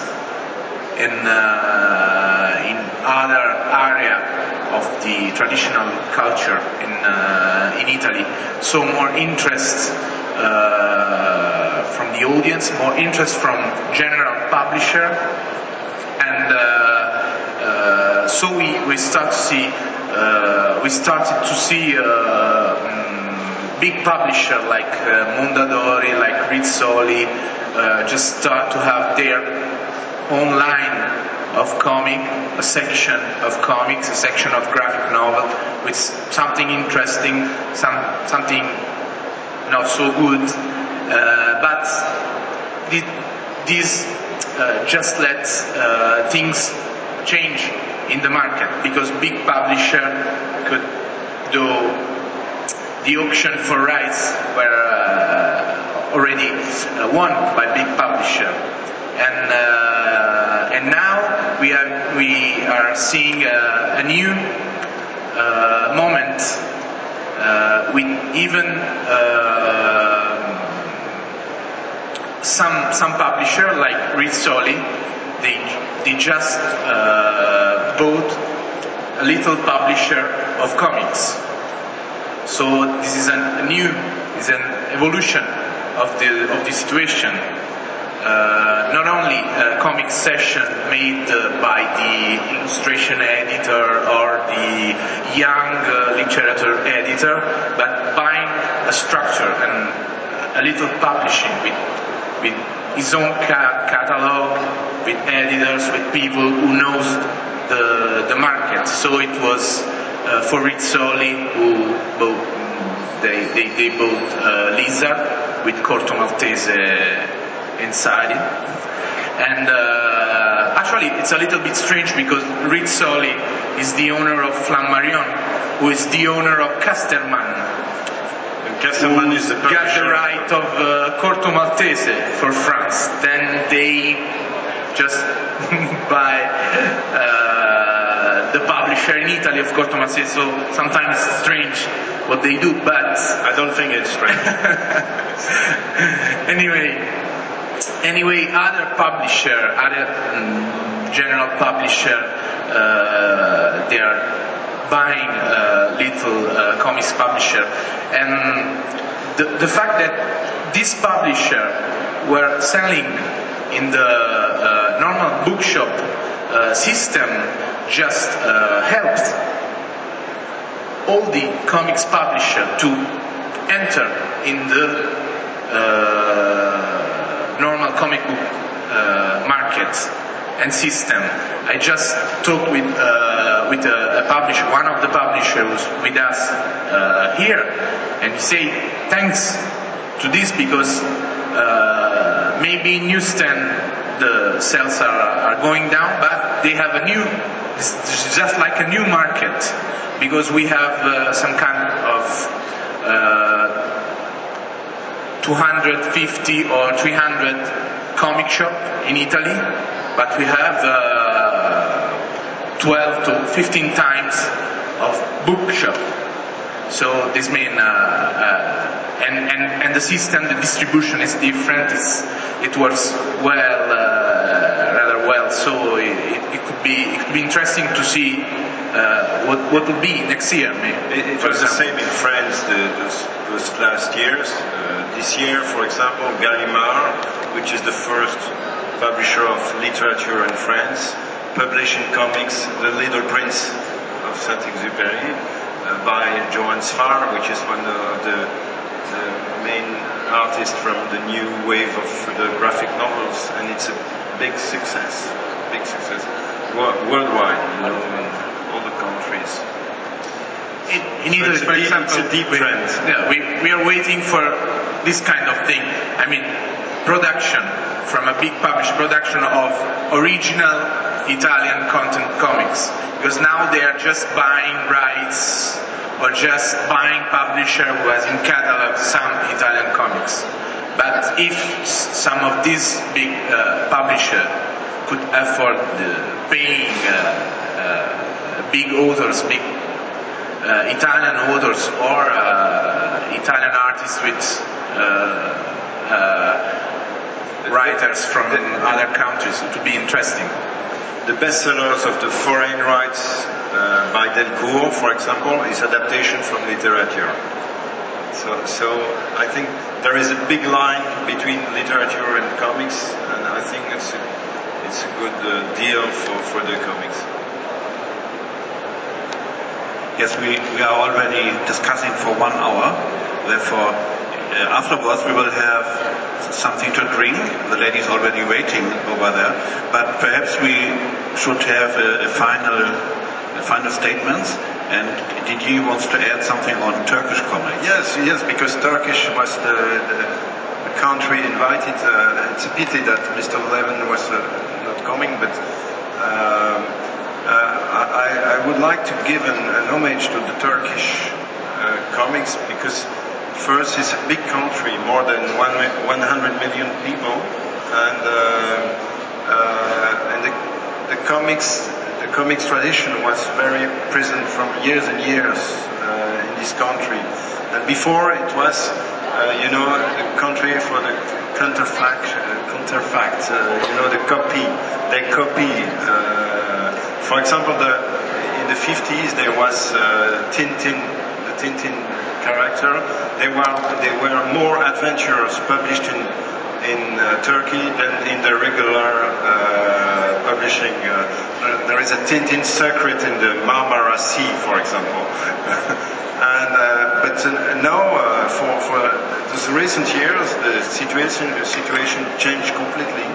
[0.99, 2.77] in, uh, in
[3.07, 8.25] other area of the traditional culture in, uh, in Italy.
[8.63, 9.93] So more interest
[11.97, 13.57] from the audience, more interest from
[13.95, 15.07] general publisher,
[16.21, 16.59] and uh,
[17.65, 24.59] uh, so we, we start to see uh, we started to see mm, big publisher
[24.69, 24.91] like
[25.37, 27.25] Mondadori, like Rizzoli,
[28.09, 29.41] just start to have their
[30.31, 32.21] own line of comic,
[32.59, 35.49] a section of comics, a section of graphic novel
[35.85, 37.97] with something interesting, some,
[38.29, 38.63] something
[39.73, 41.83] not so good, uh, but
[43.67, 44.05] this
[44.59, 46.71] uh, just lets uh, things
[47.25, 47.61] change
[48.13, 50.01] in the market because big publisher
[50.69, 50.85] could
[51.53, 51.67] do
[53.05, 58.51] the auction for rights were uh, already uh, won by big publisher.
[59.17, 61.46] And uh, and now
[62.17, 66.41] we are seeing a, a new uh, moment
[67.39, 68.65] uh, with even
[72.43, 74.77] some some publisher like Rizzoli,
[75.43, 75.59] they
[76.05, 78.31] they just uh, bought
[79.21, 80.25] a little publisher
[80.63, 81.35] of comics.
[82.47, 83.89] So this is a new,
[84.39, 84.63] is an
[84.95, 85.43] evolution
[85.99, 87.35] of the of the situation.
[88.25, 94.97] Uh, not only a comic session made uh, by the illustration editor or the
[95.39, 97.37] young uh, literature editor,
[97.77, 98.49] but buying
[98.89, 99.93] a structure and
[100.57, 101.77] a little publishing with,
[102.43, 102.57] with
[102.97, 104.57] his own ca- catalog,
[105.05, 107.05] with editors, with people who knows
[107.69, 108.89] the, the market.
[108.89, 109.83] So it was
[110.27, 117.36] uh, for Rizzoli who bought, they, they, they bought uh, Lizard with Corto Maltese
[117.81, 118.37] inside it.
[119.37, 123.37] And uh, actually, it's a little bit strange because Rizzoli
[123.79, 125.25] is the owner of Flammarion,
[125.79, 127.53] who is the owner of Casterman.
[128.81, 132.09] Casterman is the got the right of uh, Corto Maltese
[132.41, 133.09] for France.
[133.21, 134.15] Then they
[134.97, 135.21] just
[136.09, 136.49] buy
[137.13, 140.33] uh, the publisher in Italy of Corto Maltese.
[140.33, 141.77] So sometimes it's strange
[142.29, 144.37] what they do, but I don't think it's strange.
[146.49, 147.26] anyway,
[148.03, 152.17] Anyway, other publisher, other um, general publisher,
[152.73, 157.65] uh, they are buying a little uh, comics publisher,
[158.15, 158.77] and
[159.37, 161.65] the, the fact that this publisher
[162.31, 163.05] were selling
[163.77, 167.29] in the uh, normal bookshop uh, system
[167.91, 169.29] just uh, helped
[171.09, 172.89] all the comics publisher to
[173.71, 174.07] enter
[174.45, 175.27] in the
[175.71, 176.76] uh,
[177.61, 178.39] normal comic book
[178.91, 179.93] uh, market
[180.63, 181.21] and system.
[181.67, 186.39] I just talked with uh, with a, a, publisher, one of the publishers with us
[186.93, 187.61] uh, here,
[188.23, 188.71] and he said
[189.11, 189.57] thanks
[190.23, 191.01] to this because
[191.57, 197.21] uh, maybe in newsstand the sales are, are going down, but they have a new,
[197.77, 199.53] just like a new market
[200.21, 202.25] because we have uh, some kind of
[203.05, 203.96] uh,
[205.47, 208.73] 250 or 300 comic shop
[209.07, 209.55] in Italy,
[210.19, 214.35] but we have uh, 12 to 15 times
[214.99, 215.15] of
[215.47, 215.95] bookshop.
[216.91, 221.93] So this means, uh, uh, and, and, and the system, the distribution is different.
[221.93, 222.23] It's,
[222.63, 225.51] it works well, uh, rather well.
[225.51, 226.07] So it,
[226.55, 228.43] it, could be it could be interesting to see
[228.97, 230.73] uh, what what will be next year.
[230.73, 233.19] Maybe, it, it was the same in France the, those,
[233.53, 234.49] those last years.
[234.49, 238.41] Uh, this year, for example, Gallimard, which is the first
[239.01, 241.13] publisher of literature in France,
[241.55, 243.73] publishing comics The Little Prince
[244.25, 248.39] of Saint-Exupéry uh, by Joann Sfar, which is one of the,
[249.13, 249.25] the
[249.65, 249.89] main
[250.33, 252.09] artists from the new wave of
[252.41, 253.97] the graphic novels, and it's a
[254.41, 255.29] big success,
[255.73, 256.25] big success
[256.77, 257.57] worldwide,
[259.21, 259.77] know,
[260.93, 262.87] in in Italy, for example, deep trend.
[263.09, 264.43] Yeah, we, we are waiting for
[265.05, 265.83] this kind of thing.
[265.83, 266.45] I mean,
[267.05, 267.63] production
[268.07, 269.71] from a big published production of
[270.15, 270.79] original
[271.27, 272.91] Italian content comics.
[273.19, 275.79] Because now they are just buying rights
[276.23, 280.43] or just buying publisher who has in catalog some Italian comics.
[280.97, 281.55] But if
[281.87, 284.41] some of these big uh, publisher
[285.11, 287.13] could afford uh, paying uh,
[287.77, 288.26] uh,
[288.73, 294.41] big authors, big uh, Italian authors or uh, Italian artists with
[297.71, 298.47] writers from
[298.87, 300.47] other countries to be interesting.
[301.27, 303.45] The bestsellers of the foreign rights
[303.75, 307.29] uh, by Delcourt, for example, is adaptation from literature.
[308.33, 308.89] So, so
[309.37, 309.67] I think
[310.03, 314.23] there is a big line between literature and comics, and I think it's a,
[314.87, 317.36] it's a good uh, deal for, for the comics.
[320.17, 322.89] Yes, we, we are already discussing for one hour.
[323.45, 325.85] Therefore, uh, afterwards we will have
[326.57, 327.37] something to drink.
[327.69, 329.53] The ladies already waiting over there.
[329.93, 330.73] But perhaps we
[331.37, 332.81] should have a, a final,
[333.61, 334.57] a final statements.
[334.89, 335.05] And
[335.45, 337.85] Didier wants to add something on Turkish comics.
[337.85, 340.19] Yes, yes, because Turkish was the, the,
[340.89, 341.93] the country invited.
[342.01, 343.61] Uh, it's a pity that Mr.
[343.69, 344.41] Levin was uh,
[344.89, 345.53] not coming, but
[346.25, 346.81] um,
[347.45, 347.76] uh,
[348.17, 351.29] I, I, would like to give an, an homage to the Turkish
[351.85, 353.05] uh, comics because
[353.61, 356.17] first it's a big country, more than one, 100
[356.57, 357.37] million people,
[357.93, 358.89] and uh,
[359.53, 360.53] uh, and the,
[361.13, 361.93] the comics
[362.25, 365.61] the comics tradition was very present from years and years
[366.01, 367.21] uh, in this country.
[367.77, 371.13] And before it was, uh, you know, the country for the
[371.61, 374.65] counterfact, uh, counterfact, you know, the copy.
[375.13, 376.56] They copy.
[377.17, 377.93] Uh, for example, the,
[378.61, 380.97] in the 50s there was uh, Tintin,
[381.47, 381.97] the Tintin
[382.43, 383.01] character.
[383.39, 386.21] They were they were more adventures published in
[386.87, 390.95] in uh, Turkey than in the regular uh, publishing.
[391.03, 395.25] Uh, there is a Tintin secret in the Marmara Sea, for example.
[396.55, 396.71] and
[397.25, 397.39] but
[397.83, 398.01] now,
[398.49, 399.01] for for
[399.51, 403.27] those recent years, the situation the situation changed completely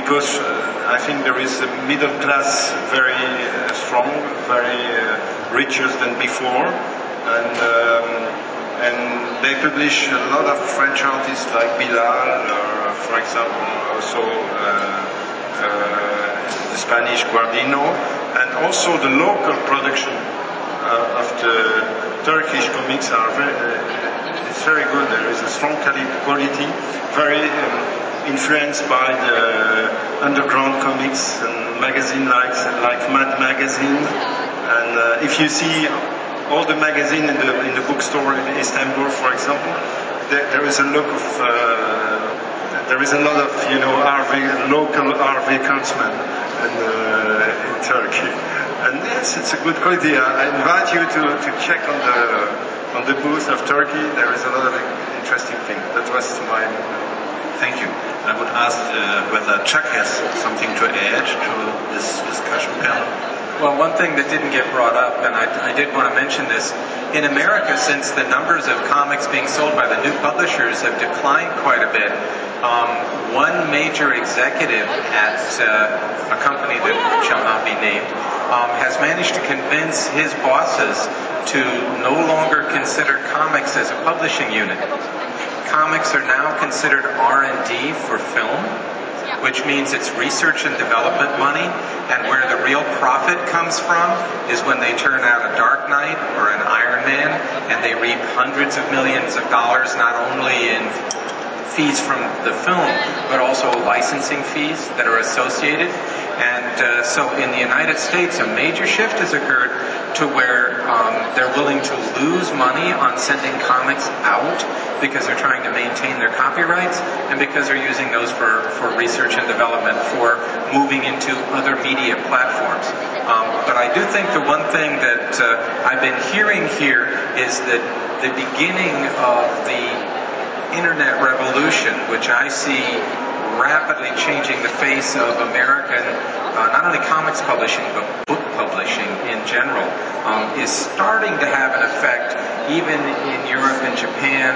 [0.00, 4.06] because uh, I think there is a middle class very uh, strong,
[4.46, 8.08] very uh, richer than before, and um,
[8.86, 8.98] and
[9.42, 14.62] they publish a lot of French artists like Bilal, or for example, also uh,
[15.66, 15.70] uh,
[16.70, 17.82] the Spanish Guarnido,
[18.38, 21.58] and also the local production uh, of the
[22.22, 23.50] Turkish comics are very,
[24.46, 25.10] it's very good.
[25.10, 26.70] There is a strong quality,
[27.18, 27.97] very um,
[28.28, 29.88] influenced by the
[30.22, 32.54] underground comics and magazine like
[32.84, 34.02] like Mad Magazine.
[34.68, 35.88] And uh, if you see
[36.52, 39.72] all the magazine in the in the bookstore in Istanbul, for example,
[40.30, 41.48] there, there is a look of uh,
[42.88, 48.32] there is a lot of you know Harvey local Harvey Kurtzman in, uh, in Turkey,
[48.84, 50.16] and yes, it's a good quality.
[50.16, 52.18] I, I invite you to, to check on the
[52.96, 54.04] on the booth of Turkey.
[54.16, 54.74] There is a lot of
[55.20, 55.84] interesting things.
[55.96, 57.07] That was my.
[57.58, 57.88] Thank you.
[58.28, 60.08] I would ask uh, whether Chuck has
[60.42, 61.54] something to add to
[61.94, 63.06] this discussion panel.
[63.58, 66.46] Well, one thing that didn't get brought up, and I, I, did want to mention
[66.46, 66.70] this,
[67.10, 71.50] in America, since the numbers of comics being sold by the new publishers have declined
[71.66, 72.14] quite a bit,
[72.62, 72.86] um,
[73.34, 76.94] one major executive at uh, a company that
[77.26, 78.06] shall not be named
[78.54, 81.10] um, has managed to convince his bosses
[81.50, 81.60] to
[82.00, 84.78] no longer consider comics as a publishing unit.
[85.66, 88.64] Comics are now considered R&D for film
[89.42, 91.66] which means it's research and development money,
[92.10, 94.10] and where the real profit comes from
[94.50, 97.30] is when they turn out a Dark Knight or an Iron Man,
[97.70, 100.82] and they reap hundreds of millions of dollars not only in
[101.76, 102.90] fees from the film,
[103.30, 105.86] but also licensing fees that are associated.
[106.38, 109.74] And uh, so in the United States, a major shift has occurred
[110.22, 114.62] to where um, they're willing to lose money on sending comics out
[115.02, 119.34] because they're trying to maintain their copyrights and because they're using those for, for research
[119.34, 120.38] and development for
[120.70, 122.86] moving into other media platforms.
[123.26, 127.58] Um, but I do think the one thing that uh, I've been hearing here is
[127.66, 127.82] that
[128.22, 129.82] the beginning of the
[130.74, 132.82] internet revolution, which I see
[133.58, 136.00] rapidly changing the face of American,
[136.54, 139.84] uh, not only comics publishing, but book publishing in general,
[140.24, 142.38] um, is starting to have an effect
[142.70, 143.00] even
[143.34, 144.54] in Europe and Japan,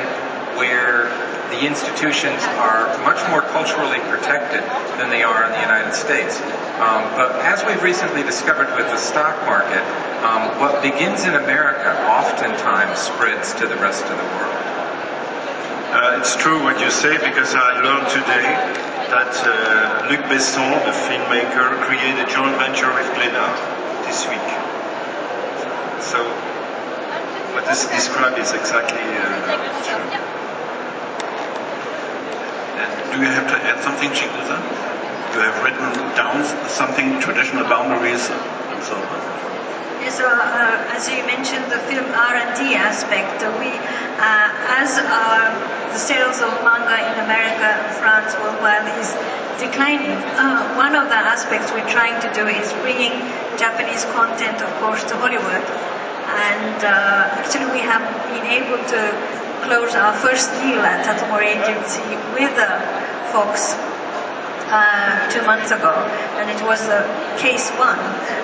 [0.57, 1.11] where
[1.51, 4.63] the institutions are much more culturally protected
[4.97, 6.41] than they are in the United States.
[6.81, 9.85] Um, but as we've recently discovered with the stock market,
[10.25, 14.63] um, what begins in America oftentimes spreads to the rest of the world.
[15.93, 20.97] Uh, it's true what you say because I learned today that uh, Luc Besson, the
[21.05, 23.61] filmmaker, created a joint venture with Glénat
[24.09, 24.49] this week.
[26.01, 26.17] So
[27.53, 30.09] what this described is exactly uh, true.
[32.81, 34.57] And do you have to add something, Chigusa?
[35.37, 39.21] You have written down something, traditional boundaries, and so on.
[40.13, 43.73] So, uh, as you mentioned, the film R&D aspect, uh, we,
[44.21, 49.17] uh, as the sales of manga in America, France, worldwide is
[49.57, 53.13] declining, uh, one of the aspects we're trying to do is bringing
[53.57, 55.65] Japanese content, of course, to Hollywood.
[55.65, 58.05] And uh, actually, we have
[58.37, 59.01] been able to
[59.65, 62.05] close our first deal at Tuttle-Mori Agency
[62.37, 62.69] with uh,
[63.33, 63.81] Fox
[64.69, 65.97] uh, two months ago,
[66.37, 67.01] and it was uh,
[67.41, 68.01] case one,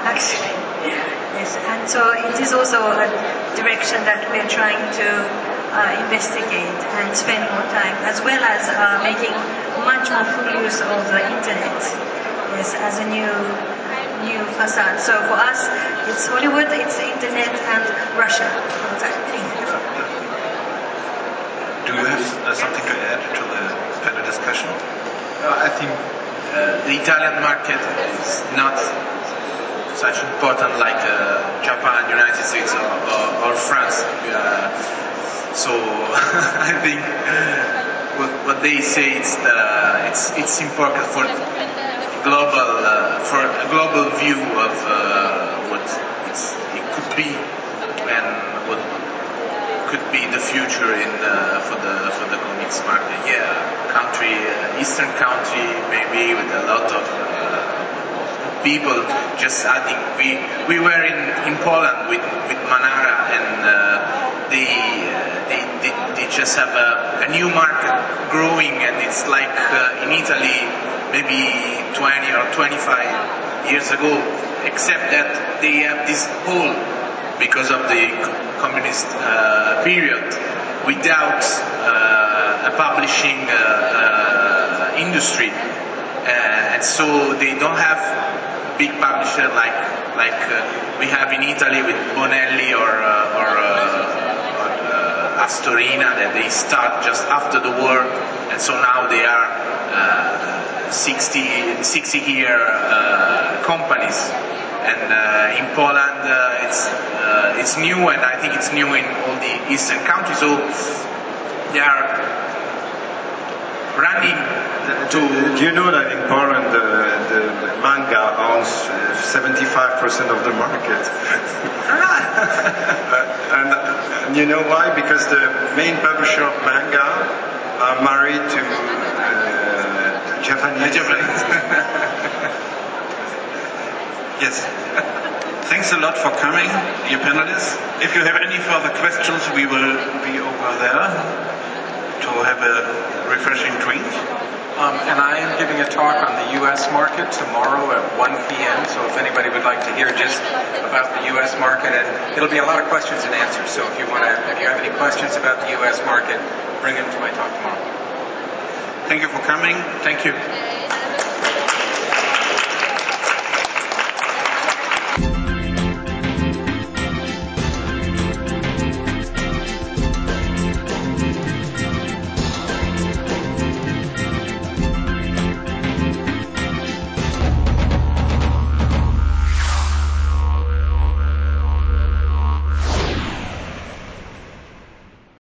[0.08, 0.57] actually.
[0.84, 3.06] Yes, and so it is also a
[3.56, 5.08] direction that we're trying to
[5.74, 9.34] uh, investigate and spend more time, as well as uh, making
[9.84, 11.80] much more full use of the internet
[12.56, 13.30] yes, as a new
[14.26, 14.98] new facade.
[14.98, 15.70] So for us,
[16.10, 17.84] it's Hollywood, it's internet, and
[18.18, 18.48] Russia.
[21.86, 23.62] Do you have uh, something to add to the
[24.04, 24.68] panel discussion?
[25.46, 25.90] I think
[26.52, 27.80] uh, the Italian market
[28.20, 28.74] is not
[29.96, 34.02] such important like uh, Japan, United States, or, or, or France.
[34.28, 34.68] Uh,
[35.54, 35.70] so
[36.68, 37.00] I think
[38.18, 41.24] what, what, they say is that it's it's important for
[42.22, 45.82] global uh, for a global view of uh, what
[46.76, 47.30] it could be
[48.06, 48.26] and
[48.68, 48.80] what
[49.90, 53.18] could be the future in uh, for the for the comics market.
[53.26, 53.46] Yeah,
[53.90, 57.77] country, uh, eastern country, maybe with a lot of uh,
[58.62, 58.98] people.
[59.38, 63.74] Just I think we we were in, in Poland with with Manara and uh,
[64.50, 64.66] they,
[65.50, 67.94] they, they they just have a, a new market
[68.30, 70.58] growing and it's like uh, in Italy
[71.12, 71.48] maybe
[71.96, 74.12] 20 or 25 years ago,
[74.64, 76.76] except that they have this hole
[77.38, 78.12] because of the
[78.60, 80.24] communist uh, period
[80.84, 81.40] without
[81.84, 85.50] uh, a publishing uh, uh industry.
[85.50, 88.00] Uh, and so they don't have
[88.78, 89.74] big publisher like
[90.16, 90.62] like uh,
[90.98, 92.92] we have in Italy with Bonelli or
[93.38, 94.28] or, or
[95.38, 98.02] Astorina that they start just after the war,
[98.50, 99.46] and so now they are
[100.90, 102.58] 60 60 year
[103.62, 104.18] companies.
[104.88, 109.04] And uh, in Poland uh, it's uh, it's new and I think it's new in
[109.28, 110.38] all the eastern countries.
[110.38, 110.56] So
[111.74, 112.47] they are
[113.98, 115.18] running uh, to
[115.58, 116.86] do you know that in Poland the,
[117.34, 117.42] the
[117.82, 121.02] manga owns uh, 75% of the market
[121.90, 121.98] ah.
[123.58, 127.06] and, and, you know why because the main publisher of manga
[127.82, 131.42] are married to uh, Japanese, Japanese.
[134.40, 134.62] Yes.
[135.68, 136.70] Thanks a lot for coming,
[137.10, 137.74] dear panelists.
[138.00, 141.47] If you have any further questions, we will be over there
[142.22, 144.04] to have a refreshing drink.
[144.78, 146.86] Um, and I am giving a talk on the U.S.
[146.94, 148.78] market tomorrow at 1 p.m.
[148.94, 150.38] So if anybody would like to hear just
[150.86, 151.58] about the U.S.
[151.58, 152.06] market, and
[152.38, 153.70] it'll be a lot of questions and answers.
[153.74, 155.98] So if you want to, if you have any questions about the U.S.
[156.06, 156.38] market,
[156.78, 157.82] bring them to my talk tomorrow.
[159.10, 159.74] Thank you for coming.
[160.06, 160.30] Thank you.